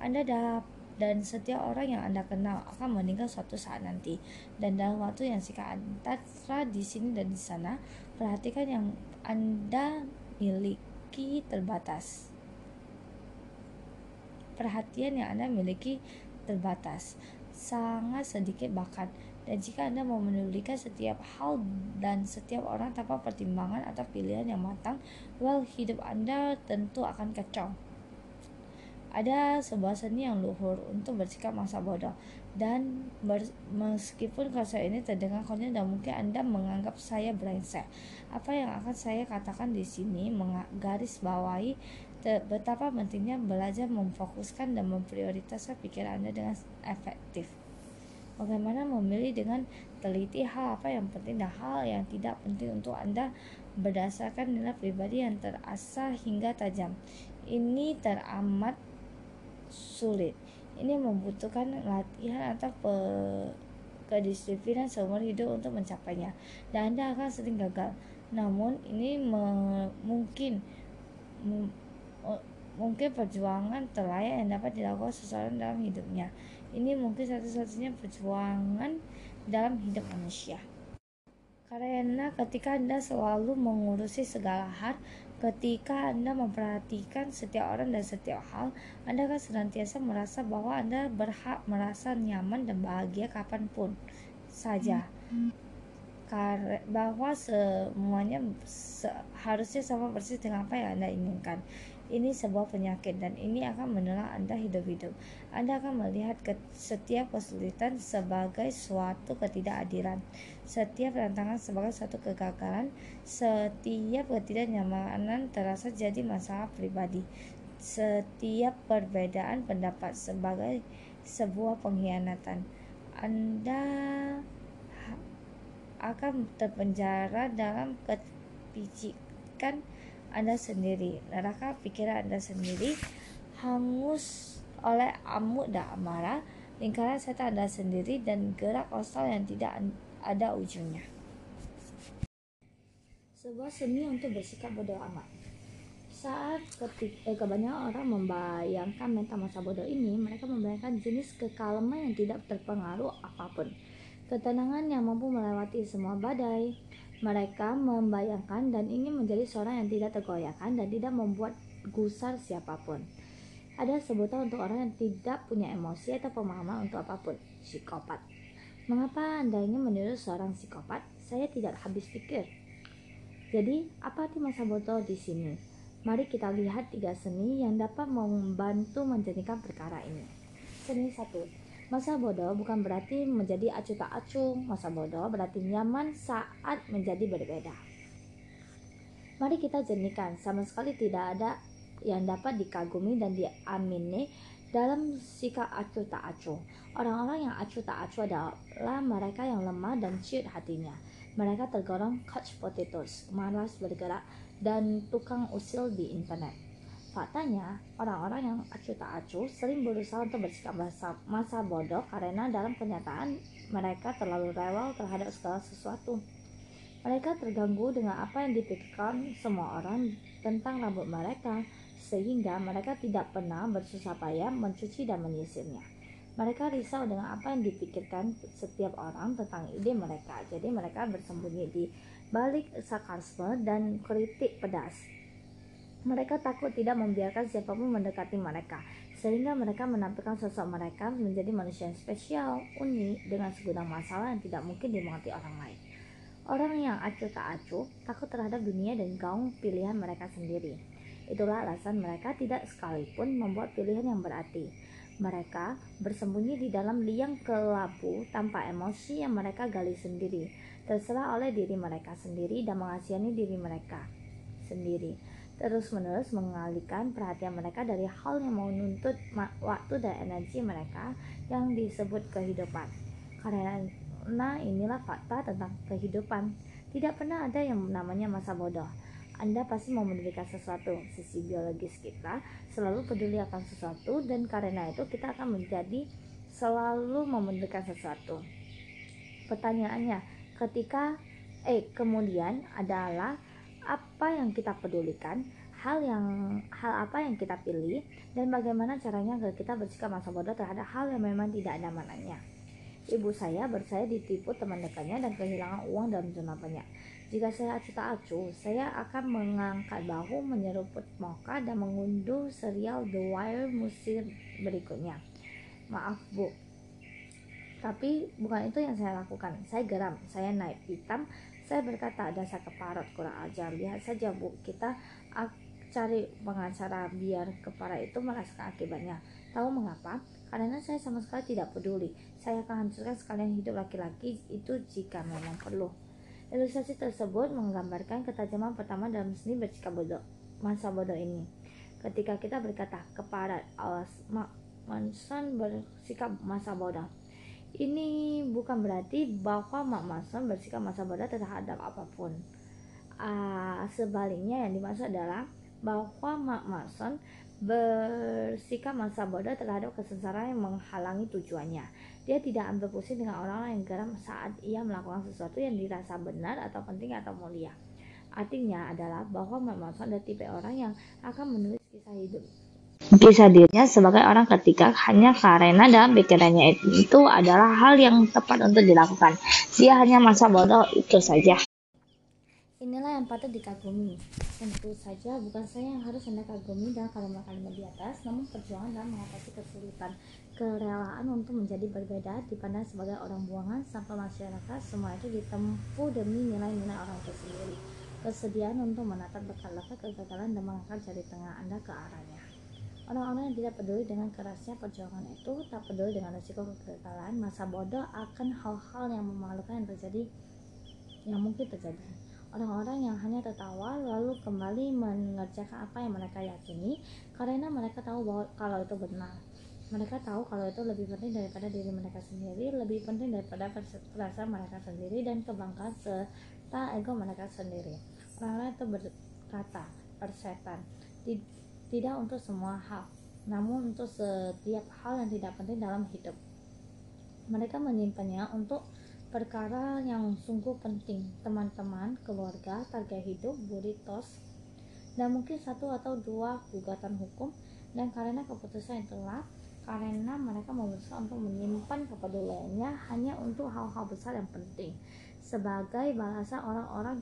[0.00, 4.18] Anda dapat dan setiap orang yang Anda kenal akan meninggal suatu saat nanti.
[4.56, 7.76] Dan dalam waktu yang singkat antara di sini dan di sana,
[8.16, 10.04] perhatikan yang Anda
[10.40, 12.32] miliki terbatas.
[14.56, 16.00] Perhatian yang Anda miliki
[16.44, 17.16] terbatas,
[17.52, 19.08] sangat sedikit bahkan.
[19.50, 21.58] Dan jika Anda mau menuliskan setiap hal
[21.98, 25.02] dan setiap orang tanpa pertimbangan atau pilihan yang matang,
[25.42, 27.74] well, hidup Anda tentu akan kacau.
[29.10, 32.14] Ada sebuah seni yang luhur untuk bersikap masa bodoh
[32.54, 33.10] dan
[33.74, 37.90] meskipun kata ini terdengar konyol dan mungkin Anda menganggap saya brengsek.
[38.30, 41.74] Apa yang akan saya katakan di sini menggaris bawahi
[42.22, 46.54] betapa pentingnya belajar memfokuskan dan memprioritaskan pikiran Anda dengan
[46.86, 47.59] efektif.
[48.40, 49.68] Bagaimana memilih dengan
[50.00, 53.36] teliti hal apa yang penting dan hal yang tidak penting untuk Anda
[53.76, 56.96] berdasarkan nilai pribadi yang terasa hingga tajam.
[57.44, 58.80] Ini teramat
[59.68, 60.32] sulit.
[60.80, 62.94] Ini membutuhkan latihan atau pe
[64.08, 66.34] kedisiplinan seumur hidup untuk mencapainya
[66.74, 67.92] dan Anda akan sering gagal.
[68.32, 69.20] Namun ini
[70.02, 70.64] mungkin
[72.80, 76.32] mungkin perjuangan terlayak yang dapat dilakukan seseorang dalam hidupnya.
[76.70, 79.00] Ini mungkin satu-satunya perjuangan
[79.46, 80.58] dalam hidup manusia.
[81.70, 84.98] Karena ketika Anda selalu mengurusi segala hal,
[85.40, 88.76] Ketika Anda memperhatikan setiap orang dan setiap hal,
[89.08, 93.96] Anda akan senantiasa merasa bahwa Anda berhak merasa nyaman dan bahagia kapan pun
[94.52, 95.08] saja.
[96.92, 98.44] Bahwa semuanya
[99.40, 101.64] harusnya sama persis dengan apa yang Anda inginkan.
[102.10, 105.14] Ini sebuah penyakit dan ini akan menelan Anda hidup-hidup.
[105.54, 106.42] Anda akan melihat
[106.74, 110.18] setiap kesulitan sebagai suatu ketidakadilan,
[110.66, 112.90] setiap tantangan sebagai suatu kegagalan,
[113.22, 117.22] setiap ketidaknyamanan terasa jadi masalah pribadi,
[117.78, 120.82] setiap perbedaan pendapat sebagai
[121.22, 122.66] sebuah pengkhianatan.
[123.22, 123.82] Anda
[126.02, 129.84] akan terpenjara dalam kepicikan
[130.30, 132.94] anda sendiri, neraka pikiran Anda sendiri
[133.58, 136.40] hangus oleh amuk dan amarah,
[136.78, 139.82] lingkaran setan Anda sendiri dan gerak kosong yang tidak
[140.22, 141.02] ada ujungnya.
[143.42, 145.26] Sebuah seni untuk bersikap bodoh amat.
[146.12, 152.14] Saat ketik, eh, kebanyakan orang membayangkan mental masa bodoh ini, mereka membayangkan jenis kekalaman yang
[152.14, 153.68] tidak terpengaruh apa pun.
[154.28, 156.76] Ketenangan yang mampu melewati semua badai,
[157.20, 161.52] mereka membayangkan dan ingin menjadi seorang yang tidak tergoyahkan dan tidak membuat
[161.92, 163.04] gusar siapa pun.
[163.76, 168.20] Ada sebutan untuk orang yang tidak punya emosi atau pemahaman untuk apa pun, psikopat.
[168.88, 171.04] Mengapa Anda ingin meniru seorang psikopat?
[171.24, 172.48] Saya tidak habis pikir.
[173.52, 175.54] Jadi, apa arti masa bodoh di sini?
[176.00, 180.24] Mari kita lihat tiga seni yang dapat membantu menjadikan perkara ini.
[180.80, 181.44] Seni satu,
[181.90, 184.54] Masa bodoh bukan berarti menjadi acuh tak acuh.
[184.54, 187.74] Masa bodoh berarti nyaman saat menjadi berbeda.
[189.42, 191.58] Mari kita jernihkan, sama sekali tidak ada
[192.06, 194.30] yang dapat dikagumi dan diamini
[194.70, 196.62] dalam sikap acuh tak acuh.
[196.94, 200.94] Orang-orang yang acuh tak acuh adalah mereka yang lemah dan ciut hatinya.
[201.34, 204.22] Mereka tergolong couch potatoes, malas bergerak,
[204.62, 206.69] dan tukang usil di internet.
[207.10, 212.70] Faktanya, orang-orang yang acuh tak acuh sering berusaha untuk bersikap masa, masa bodoh karena dalam
[212.78, 213.34] kenyataan
[213.74, 216.22] mereka terlalu rewel terhadap segala sesuatu.
[217.02, 221.66] Mereka terganggu dengan apa yang dipikirkan semua orang tentang rambut mereka,
[221.98, 225.82] sehingga mereka tidak pernah bersusah payah mencuci dan menyisirnya.
[226.38, 231.84] Mereka risau dengan apa yang dipikirkan setiap orang tentang ide mereka, jadi mereka bersembunyi di
[232.30, 235.19] balik sarkasme dan kritik pedas.
[236.00, 238.80] Mereka takut tidak membiarkan siapa pun mendekati mereka,
[239.20, 244.64] sehingga mereka menampilkan sosok mereka menjadi manusia yang spesial, unik, dengan segudang masalah yang tidak
[244.64, 245.78] mungkin dimengerti orang lain.
[246.48, 250.80] Orang yang acuh tak acuh takut terhadap dunia dan gaung pilihan mereka sendiri.
[251.28, 254.72] Itulah alasan mereka tidak sekalipun membuat pilihan yang berarti.
[255.20, 260.48] Mereka bersembunyi di dalam liang kelabu tanpa emosi yang mereka gali sendiri,
[260.88, 264.00] terserah oleh diri mereka sendiri dan mengasihani diri mereka
[264.64, 265.29] sendiri
[265.60, 269.12] terus-menerus mengalihkan perhatian mereka dari hal yang menuntut
[269.60, 271.12] waktu dan energi mereka
[271.52, 272.88] yang disebut kehidupan.
[273.44, 276.56] Karena inilah fakta tentang kehidupan.
[276.90, 278.88] Tidak pernah ada yang namanya masa bodoh.
[279.36, 280.96] Anda pasti mau mendirikan sesuatu.
[281.12, 282.40] Sisi biologis kita
[282.72, 286.08] selalu peduli akan sesuatu dan karena itu kita akan menjadi
[286.50, 288.40] selalu memendirikan sesuatu.
[289.48, 290.24] Pertanyaannya,
[290.56, 291.20] ketika
[291.68, 293.36] eh kemudian adalah
[293.90, 295.42] apa yang kita pedulikan,
[295.82, 296.24] hal yang
[296.70, 297.98] hal apa yang kita pilih,
[298.38, 302.38] dan bagaimana caranya agar kita bersikap masa bodoh terhadap hal yang memang tidak ada mananya.
[303.10, 306.86] Ibu saya bersaya ditipu teman dekatnya dan kehilangan uang dalam jumlah banyak.
[307.34, 313.22] Jika saya acuh tak acuh, saya akan mengangkat bahu, menyeruput moka, dan mengunduh serial The
[313.34, 314.30] Wire musim
[314.62, 315.18] berikutnya.
[315.90, 316.46] Maaf bu,
[317.80, 319.56] tapi bukan itu yang saya lakukan.
[319.64, 321.24] Saya geram, saya naik hitam,
[321.70, 323.70] saya berkata, dasar keparot kurang ajar.
[323.70, 324.90] Lihat saja bu, kita
[325.94, 329.22] cari pengacara biar kepala itu merasakan akibatnya.
[329.54, 330.18] Tahu mengapa?
[330.50, 332.10] Karena saya sama sekali tidak peduli.
[332.42, 335.86] Saya akan hancurkan sekalian hidup laki-laki itu jika memang perlu.
[336.50, 340.18] Ilustrasi tersebut menggambarkan ketajaman pertama dalam seni bersikap bodoh
[340.58, 341.46] masa bodoh ini.
[342.02, 344.10] Ketika kita berkata kepada alas
[344.90, 347.06] Manson bersikap masa bodoh,
[347.78, 352.34] ini bukan berarti bahwa Mak Mason bersikap masa bodoh terhadap apa pun.
[353.20, 355.46] Uh, sebaliknya yang dimaksud adalah
[355.84, 357.20] bahwa Mak Mason
[357.60, 361.84] bersikap masa bodoh terhadap kesengsaraan yang menghalangi tujuannya.
[362.24, 366.56] Dia tidak ambil pusing dengan orang-orang yang geram saat ia melakukan sesuatu yang dirasa benar
[366.58, 367.70] atau penting atau mulia.
[368.32, 372.44] Artinya adalah bahwa Mak Mason adalah tipe orang yang akan menulis kisah hidup
[373.10, 378.86] kisah dirinya sebagai orang ketika hanya karena dalam pikirannya itu adalah hal yang tepat untuk
[378.86, 379.34] dilakukan.
[379.74, 381.58] Dia hanya masa bodoh itu saja.
[382.80, 384.16] Inilah yang patut dikagumi.
[384.56, 389.12] Tentu saja bukan saya yang harus Anda kagumi dan kalimat-kalimat di atas, namun perjuangan dalam
[389.12, 390.16] mengatasi kesulitan,
[390.56, 396.96] kerelaan untuk menjadi berbeda dipandang sebagai orang buangan sampai masyarakat, semua itu ditempuh demi nilai-nilai
[396.96, 397.32] orang itu.
[398.20, 402.49] Kesediaan untuk menatap bekal-bekal kegagalan dan mengangkat jari tengah Anda ke arahnya.
[403.10, 408.06] Orang-orang yang tidak peduli dengan kerasnya perjuangan itu, tak peduli dengan risiko kegagalan, masa bodoh
[408.14, 410.30] akan hal-hal yang memalukan yang terjadi,
[411.26, 411.98] yang mungkin terjadi.
[412.54, 417.02] Orang-orang yang hanya tertawa lalu kembali mengerjakan apa yang mereka yakini
[417.34, 419.34] karena mereka tahu bahwa kalau itu benar.
[419.90, 423.74] Mereka tahu kalau itu lebih penting daripada diri mereka sendiri, lebih penting daripada
[424.14, 427.98] perasaan mereka sendiri dan kebanggaan serta ego mereka sendiri.
[428.38, 429.90] Orang-orang itu berkata,
[430.22, 430.78] persetan,
[431.90, 433.04] tidak untuk semua hal,
[433.50, 436.38] namun untuk setiap hal yang tidak penting dalam hidup.
[437.50, 438.86] Mereka menyimpannya untuk
[439.34, 444.38] perkara yang sungguh penting, teman-teman, keluarga, target hidup, buritos,
[445.18, 447.50] dan mungkin satu atau dua gugatan hukum
[447.94, 449.42] dan karena keputusan itulah
[449.82, 454.94] karena mereka memutuskan untuk menyimpan kepeduliannya hanya untuk hal-hal besar yang penting
[455.42, 457.18] sebagai balasan orang-orang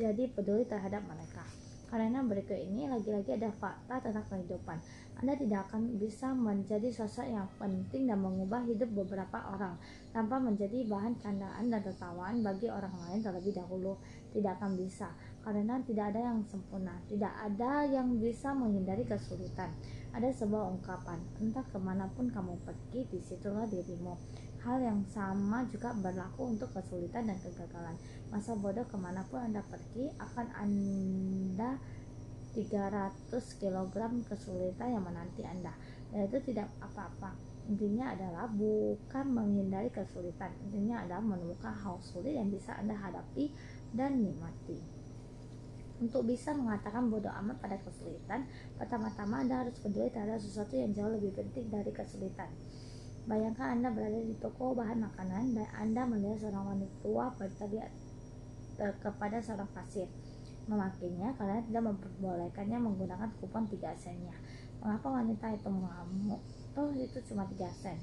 [0.00, 1.44] jadi peduli terhadap mereka.
[1.90, 4.78] Karena berikut ini lagi-lagi ada fakta tentang kehidupan.
[5.18, 9.74] Anda tidak akan bisa menjadi sosok yang penting dan mengubah hidup beberapa orang
[10.14, 13.98] tanpa menjadi bahan candaan dan tertawaan bagi orang lain terlebih dahulu.
[14.30, 15.10] Tidak akan bisa,
[15.42, 19.74] karena tidak ada yang sempurna, tidak ada yang bisa menghindari kesulitan.
[20.14, 24.14] Ada sebuah ungkapan, entah ke mana pun kamu pergi, di situlah dirimu.
[24.60, 27.96] Hal yang sama juga berlaku untuk kesulitan dan kegagalan.
[28.30, 31.82] Masa bodoh ke mana pun Anda pergi akan Anda
[32.54, 33.26] 300
[33.58, 33.94] kg
[34.26, 35.74] kesulitan yang menanti Anda.
[36.14, 37.34] Dan itu tidak apa-apa.
[37.66, 40.54] Intinya adalah bukan menghindari kesulitan.
[40.66, 43.50] Intinya adalah menemukan hal sulit yang bisa Anda hadapi
[43.94, 44.78] dan nikmati.
[46.00, 48.46] Untuk bisa mengatakan bodoh amat pada kesulitan,
[48.78, 52.48] pertama-tama Anda harus peduli terhadap sesuatu yang jauh lebih penting dari kesulitan
[53.28, 57.92] Bayangkan Anda berada di toko bahan makanan dan Anda melihat seorang wanita tua berteriak
[59.00, 60.08] kepada seorang kasir
[60.70, 64.34] memakinya karena tidak memperbolehkannya menggunakan kupon 3 sennya.
[64.80, 66.40] Mengapa wanita itu mengamuk?
[66.72, 67.98] Toh itu cuma 3 sen.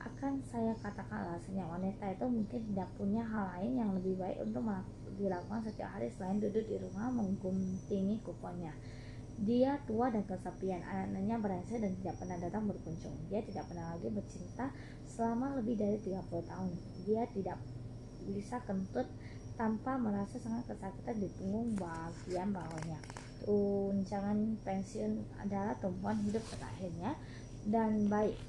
[0.00, 4.64] akan saya katakan alasannya wanita itu mungkin tidak punya hal lain yang lebih baik untuk
[5.20, 8.72] dilakukan setiap hari selain duduk di rumah mengguntingi kuponnya.
[9.40, 13.12] Dia tua dan kesepian, anaknya berhasil dan tidak pernah datang berkunjung.
[13.28, 14.72] Dia tidak pernah lagi bercinta
[15.04, 16.70] selama lebih dari 30 tahun.
[17.04, 17.60] Dia tidak
[18.24, 19.08] bisa kentut
[19.60, 22.96] tanpa merasa sangat kesakitan di punggung bagian bawahnya.
[23.44, 27.12] Tunjangan pensiun adalah tumpuan hidup terakhirnya
[27.68, 28.40] dan baik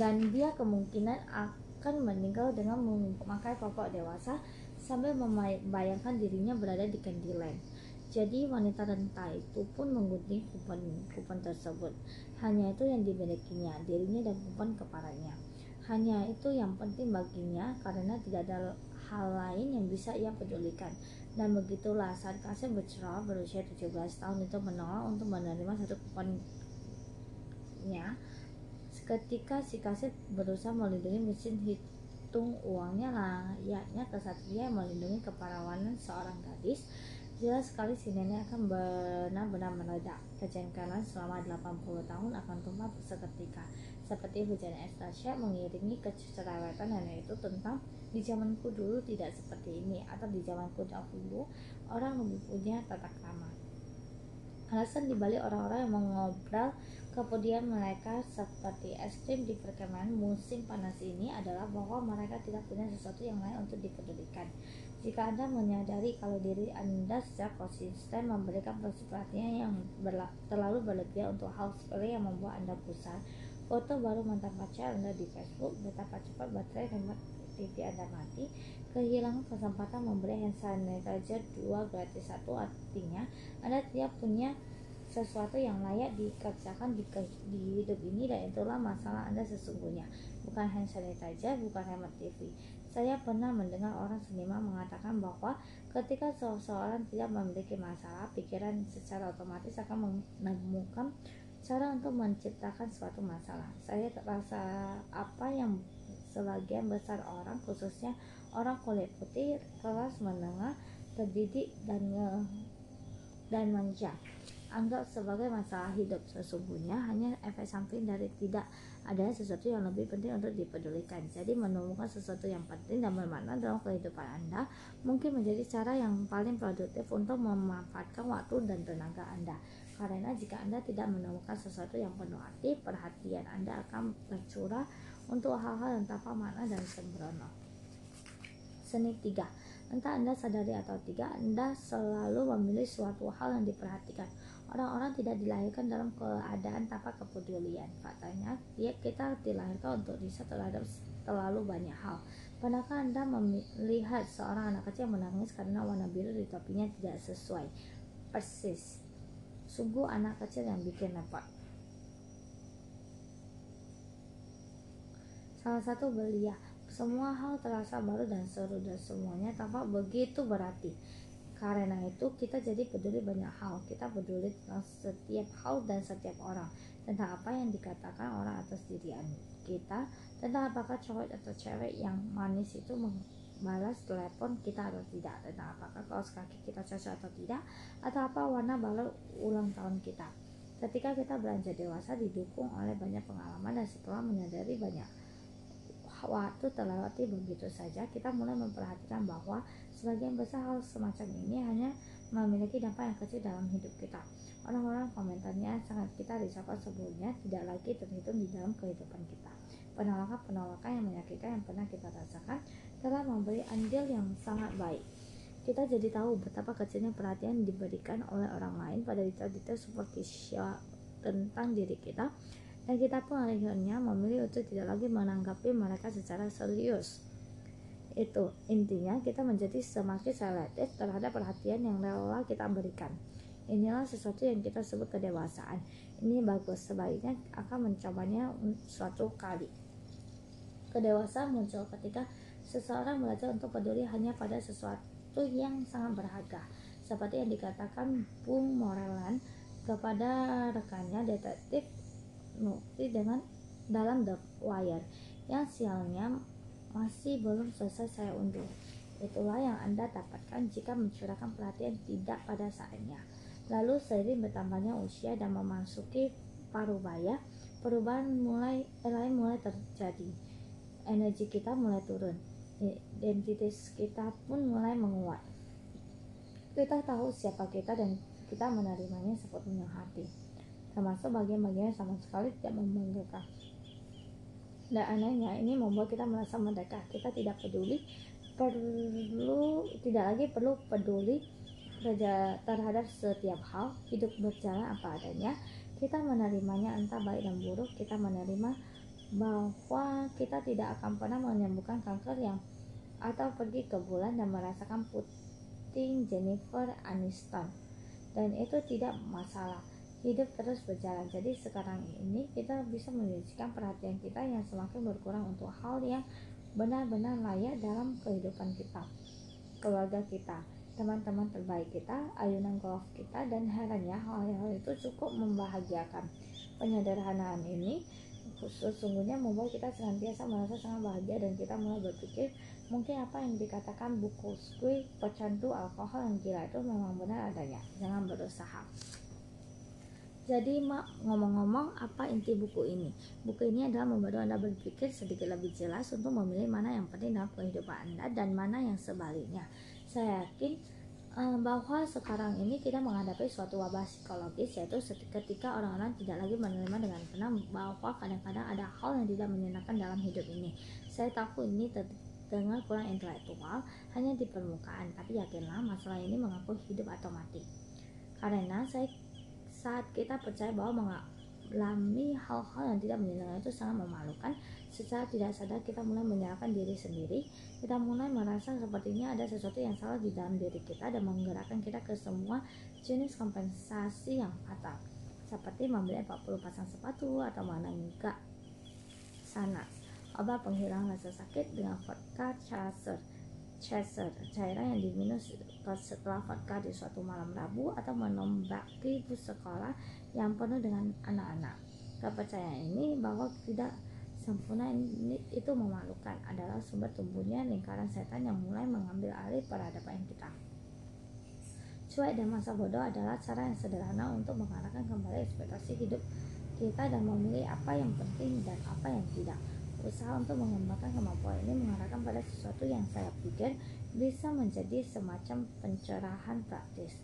[0.00, 4.40] dan dia kemungkinan akan meninggal dengan memakai popok dewasa
[4.80, 7.60] sambil membayangkan dirinya berada di Candyland.
[8.08, 10.80] Jadi wanita renta itu pun menggunting kupon
[11.12, 11.92] kupon tersebut.
[12.40, 15.36] Hanya itu yang dimilikinya, dirinya dan kupon kepalanya.
[15.84, 18.72] Hanya itu yang penting baginya karena tidak ada
[19.14, 20.90] hal lain yang bisa ia pedulikan.
[21.34, 26.42] Dan begitulah saat Kasih bercerah berusia 17 tahun itu menolak untuk menerima satu kuponnya
[29.04, 36.88] Ketika si kasir berusaha melindungi mesin hitung uangnya layaknya kesatria melindungi keperawanan seorang gadis,
[37.36, 40.16] jelas sekali si nenek akan benar-benar meledak.
[40.40, 43.68] Kejengkelan selama 80 tahun akan tumpah seketika.
[44.04, 47.80] Seperti hujan es dahsyat mengiringi kecerewetan nenek itu tentang
[48.12, 51.48] di zamanku dulu tidak seperti ini atau di zamanku dahulu
[51.88, 53.48] orang lebih punya tata krama.
[54.72, 56.70] Alasan dibalik orang-orang yang mengobrol
[57.14, 62.90] Kemudian mereka seperti es krim di perkemahan musim panas ini adalah bahwa mereka tidak punya
[62.90, 64.50] sesuatu yang lain untuk dipedulikan.
[65.06, 71.54] Jika Anda menyadari kalau diri Anda secara konsisten memberikan perhatian yang berla terlalu berlebihan untuk
[71.54, 73.22] hal sepele yang membuat Anda pusat,
[73.74, 77.18] foto baru mantan pacar Anda di Facebook, betapa cepat baterai hemat
[77.58, 78.46] TV Anda mati,
[78.94, 82.22] kehilangan kesempatan membeli hand sanitizer 2 gratis.
[82.22, 83.26] Satu artinya
[83.66, 84.54] Anda tidak punya
[85.10, 87.02] sesuatu yang layak dikerjakan di,
[87.50, 90.06] di hidup ini dan itulah masalah Anda sesungguhnya.
[90.46, 92.54] Bukan hand sanitizer, bukan hemat TV
[92.94, 95.58] saya pernah mendengar orang seniman mengatakan bahwa
[95.90, 101.10] ketika seseorang tidak memiliki masalah pikiran secara otomatis akan menemukan
[101.64, 103.72] cara untuk menciptakan suatu masalah.
[103.88, 104.60] Saya terasa
[105.08, 105.80] apa yang
[106.36, 108.12] sebagian besar orang khususnya
[108.52, 110.76] orang kulit putih kelas menengah
[111.16, 112.04] terdidik dan
[113.48, 114.12] dan manja.
[114.74, 118.66] Anggap sebagai masalah hidup sesungguhnya hanya efek samping dari tidak
[119.06, 121.22] ada sesuatu yang lebih penting untuk dipedulikan.
[121.30, 124.66] Jadi menemukan sesuatu yang penting dan bermakna dalam kehidupan anda
[125.06, 129.54] mungkin menjadi cara yang paling produktif untuk memanfaatkan waktu dan tenaga anda
[129.94, 134.84] karena jika anda tidak menemukan sesuatu yang penuh arti perhatian anda akan tercurah
[135.30, 137.48] untuk hal-hal yang tanpa makna dan sembrono
[138.84, 139.46] seni tiga
[139.94, 144.26] entah anda sadari atau tidak anda selalu memilih suatu hal yang diperhatikan
[144.74, 147.86] Orang-orang tidak dilahirkan dalam keadaan tanpa kepedulian.
[148.02, 150.82] Faktanya, dia kita dilahirkan untuk riset terhadap
[151.22, 152.18] terlalu banyak hal.
[152.58, 157.70] Pernahkah Anda melihat seorang anak kecil menangis karena warna biru di topinya tidak sesuai?
[158.34, 159.03] Persis.
[159.74, 161.42] Sungguh anak kecil yang bikin repot.
[165.58, 166.54] Salah satu belia,
[166.86, 170.94] semua hal terasa baru dan seru dan semuanya tampak begitu berarti
[171.64, 173.80] karena itu kita jadi peduli banyak hal.
[173.88, 176.68] Kita peduli tentang setiap hal dan setiap orang.
[177.08, 179.16] Tentang apa yang dikatakan orang atas diri
[179.64, 180.04] kita.
[180.44, 182.92] Tentang apakah cowok atau cewek yang manis itu
[183.60, 185.36] membalas telepon kita atau tidak.
[185.44, 187.62] Tentang apakah kaos kaki kita cocok atau tidak.
[188.02, 190.28] Atau apa warna balon ulang tahun kita.
[190.82, 195.08] Ketika kita beranjak dewasa didukung oleh banyak pengalaman dan setelah menyadari banyak
[196.24, 199.60] waktu terlewati begitu saja, kita mulai memperhatikan bahwa
[199.92, 201.90] sebagian besar hal semacam ini hanya
[202.32, 204.20] memiliki dampak yang kecil dalam hidup kita.
[204.64, 209.52] Orang-orang komentarnya sangat kita risaukan sebelumnya tidak lagi terhitung di dalam kehidupan kita.
[209.94, 212.58] Penolakan-penolakan yang menyakitkan yang pernah kita rasakan
[213.04, 215.04] telah memberi andil yang sangat baik.
[215.68, 220.24] Kita jadi tahu betapa kecilnya perhatian diberikan oleh orang lain pada detail-detail seperti
[221.20, 222.32] tentang diri kita
[222.84, 227.20] dan kita pun akhirnya memilih untuk tidak lagi menanggapi mereka secara serius.
[228.16, 233.12] Itu intinya kita menjadi semakin selektif terhadap perhatian yang rela kita berikan.
[233.68, 235.80] Inilah sesuatu yang kita sebut kedewasaan.
[236.20, 238.52] Ini bagus sebaiknya akan mencobanya
[238.84, 239.68] suatu kali.
[240.92, 242.28] Kedewasaan muncul ketika
[242.64, 246.64] seseorang belajar untuk peduli hanya pada sesuatu yang sangat berharga
[247.04, 249.44] seperti yang dikatakan Bung Moreland
[249.84, 251.84] kepada rekannya detektif
[252.56, 253.42] Nukti dengan
[253.90, 255.04] dalam The Wire
[255.50, 256.40] yang sialnya
[256.94, 258.64] masih belum selesai saya undur.
[259.20, 263.20] Itulah yang Anda dapatkan jika mencurahkan perhatian tidak pada saatnya.
[263.68, 266.30] Lalu seiring bertambahnya usia dan memasuki
[266.70, 267.42] paruh baya,
[267.82, 270.54] perubahan mulai lain mulai terjadi
[271.04, 272.36] energi kita mulai turun
[273.20, 275.40] identitas kita pun mulai menguat.
[276.74, 278.18] Kita tahu siapa kita dan
[278.50, 280.26] kita menerimanya sepenuhnya hati.
[280.92, 283.44] Termasuk bagian-bagian yang sama sekali tidak membanggakan.
[284.90, 287.00] Dan anehnya ini membuat kita merasa merdeka.
[287.08, 288.04] Kita tidak peduli
[288.54, 291.42] perlu tidak lagi perlu peduli
[292.68, 295.56] terhadap setiap hal hidup berjalan apa adanya.
[295.98, 298.76] Kita menerimanya entah baik dan buruk kita menerima
[299.34, 302.58] bahwa kita tidak akan pernah menyembuhkan kanker yang
[303.24, 307.72] atau pergi ke bulan dan merasakan puting Jennifer Aniston.
[308.36, 309.80] Dan itu tidak masalah.
[310.20, 311.28] Hidup terus berjalan.
[311.32, 316.24] Jadi sekarang ini kita bisa menunjukkan perhatian kita yang semakin berkurang untuk hal yang
[316.76, 319.04] benar-benar layak dalam kehidupan kita
[319.84, 320.64] keluarga kita
[320.96, 326.24] teman-teman terbaik kita ayunan golf kita dan herannya hal-hal itu cukup membahagiakan.
[326.78, 328.00] Penyederhanaan ini
[328.62, 332.48] sesungguhnya membuat kita senantiasa merasa sangat bahagia dan kita mulai berpikir
[332.92, 338.28] mungkin apa yang dikatakan buku squid pecandu alkohol yang gila itu memang benar adanya jangan
[338.28, 338.82] berusaha
[340.44, 343.08] jadi mak ngomong-ngomong apa inti buku ini?
[343.48, 347.48] Buku ini adalah membantu Anda berpikir sedikit lebih jelas untuk memilih mana yang penting dalam
[347.56, 349.64] kehidupan Anda dan mana yang sebaliknya.
[350.04, 350.76] Saya yakin
[351.40, 355.00] um, bahwa sekarang ini kita menghadapi suatu wabah psikologis yaitu
[355.32, 360.20] ketika orang-orang tidak lagi menerima dengan tenang bahwa kadang-kadang ada hal yang tidak menyenangkan dalam
[360.20, 360.76] hidup ini.
[361.08, 361.88] Saya tahu ini
[362.48, 363.80] terdengar kurang intelektual
[364.12, 367.60] hanya di permukaan, tapi yakinlah masalah ini mengaku hidup atau mati.
[368.38, 369.08] Karena saya
[369.72, 374.52] saat kita percaya bahwa mengalami hal-hal yang tidak menyenangkan itu sangat memalukan
[374.92, 377.44] secara tidak sadar kita mulai menyalahkan diri sendiri.
[377.82, 382.00] Kita mulai merasa sepertinya ada sesuatu yang salah di dalam diri kita dan menggerakkan kita
[382.04, 382.62] ke semua
[383.02, 384.96] jenis kompensasi yang fatal.
[385.44, 388.38] Seperti membeli 40 pasang sepatu atau mana enggak.
[389.44, 390.03] Sana
[390.34, 393.18] obat penghilang rasa sakit dengan vodka chaser
[393.78, 395.38] chaser cairan yang diminum
[395.94, 399.92] setelah vodka di suatu malam Rabu atau menombaki bus sekolah
[400.32, 401.76] yang penuh dengan anak-anak.
[402.24, 403.92] Kepercayaan ini bahwa tidak
[404.40, 410.48] sempurna ini itu memalukan adalah sumber tumbuhnya lingkaran setan yang mulai mengambil alih peradaban kita.
[412.08, 416.22] Cuek dan masa bodoh adalah cara yang sederhana untuk mengarahkan kembali ekspektasi hidup
[416.80, 419.60] kita dan memilih apa yang penting dan apa yang tidak.
[420.04, 423.72] Usaha untuk mengembangkan kemampuan ini mengarahkan pada sesuatu yang saya pikir
[424.12, 427.16] bisa menjadi semacam pencerahan praktis.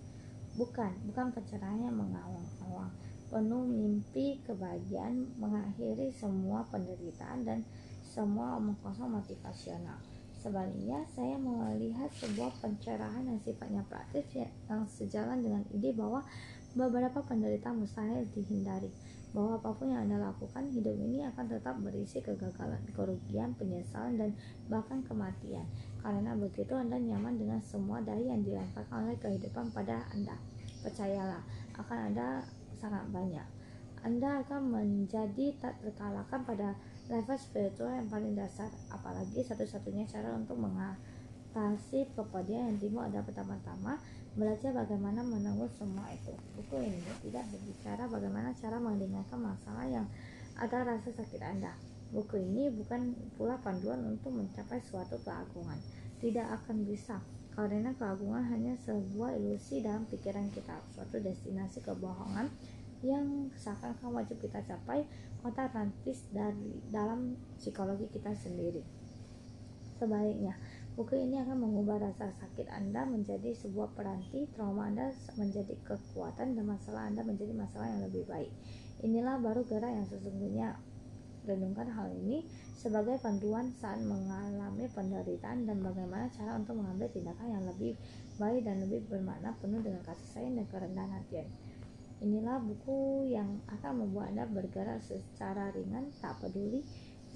[0.56, 2.88] Bukan, bukan pencerahan yang mengawang-awang,
[3.28, 7.60] penuh mimpi kebahagiaan, mengakhiri semua penderitaan dan
[8.00, 10.00] semua omong kosong motivasional.
[10.40, 16.24] Sebaliknya, saya melihat sebuah pencerahan yang sifatnya praktis yang sejalan dengan ide bahwa
[16.72, 18.88] beberapa penderitaan mustahil dihindari
[19.30, 24.30] bahwa apa pun yang Anda lakukan, hidup ini akan tetap berisi kegagalan, kerugian, penyesalan, dan
[24.66, 25.66] bahkan kematian.
[26.02, 30.34] Karena begitu Anda nyaman dengan semua daya yang dilemparkan oleh kehidupan pada Anda.
[30.82, 31.42] Percayalah,
[31.78, 32.42] akan ada
[32.74, 33.46] sangat banyak.
[34.00, 36.72] Anda akan menjadi tak terkalahkan pada
[37.12, 38.72] level spiritual yang paling dasar.
[38.88, 44.00] Apalagi satu-satunya cara untuk mengatasi kepedihan yang timbul adalah pertama-tama
[44.38, 46.30] belajar bagaimana menanggung semua itu.
[46.54, 50.06] Buku ini tidak berbicara bagaimana cara meringankan masalah yang
[50.58, 51.74] ada rasa sakit Anda.
[52.10, 55.78] Buku ini bukan pula panduan untuk mencapai suatu keagungan.
[56.20, 57.22] Tidak akan bisa,
[57.54, 62.50] karena keagungan hanya sebuah ilusi dalam pikiran kita, suatu destinasi kebohongan
[63.00, 65.08] yang seakan-akan wajib kita capai
[65.40, 68.84] kota rantis dari dalam psikologi kita sendiri.
[69.96, 70.56] Sebaliknya,
[71.00, 76.64] Buku ini akan mengubah rasa sakit Anda menjadi sebuah peranti, trauma Anda menjadi kekuatan, dan
[76.68, 78.52] masalah Anda menjadi masalah yang lebih baik.
[79.00, 80.76] Inilah baru gerak yang sesungguhnya.
[81.48, 82.44] Renungkan hal ini
[82.76, 87.96] sebagai panduan saat mengalami penderitaan dan bagaimana cara untuk mengambil tindakan yang lebih
[88.36, 91.48] baik dan lebih bermakna penuh dengan kasih sayang dan kerendahan hati.
[92.20, 96.84] Inilah buku yang akan membuat Anda bergerak secara ringan, tak peduli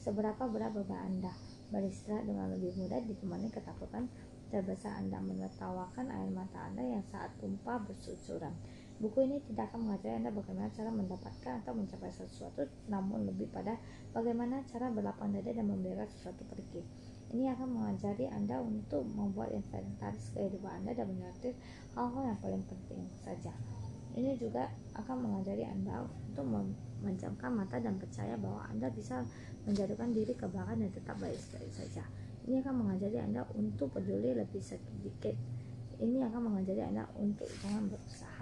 [0.04, 1.32] seberapa berat beban Anda
[1.74, 4.06] beristirahat dengan lebih mudah ditemani ketakutan
[4.54, 8.54] terbesar Anda menertawakan air mata Anda yang saat tumpah bersusuran.
[9.02, 13.74] Buku ini tidak akan mengajari Anda bagaimana cara mendapatkan atau mencapai sesuatu, namun lebih pada
[14.14, 16.86] bagaimana cara berlapang dada dan membiarkan sesuatu pergi.
[17.34, 21.58] Ini akan mengajari Anda untuk membuat inventaris kehidupan Anda dan menyortir
[21.98, 23.50] hal-hal yang paling penting saja.
[24.14, 29.26] Ini juga akan mengajari Anda untuk memejamkan mata dan percaya bahwa Anda bisa
[29.64, 32.04] menjatuhkan diri ke belakang dan tetap baik-baik saja.
[32.44, 35.36] Ini akan mengajari Anda untuk peduli lebih sedikit.
[35.96, 38.33] Ini akan mengajari Anda untuk jangan berusaha.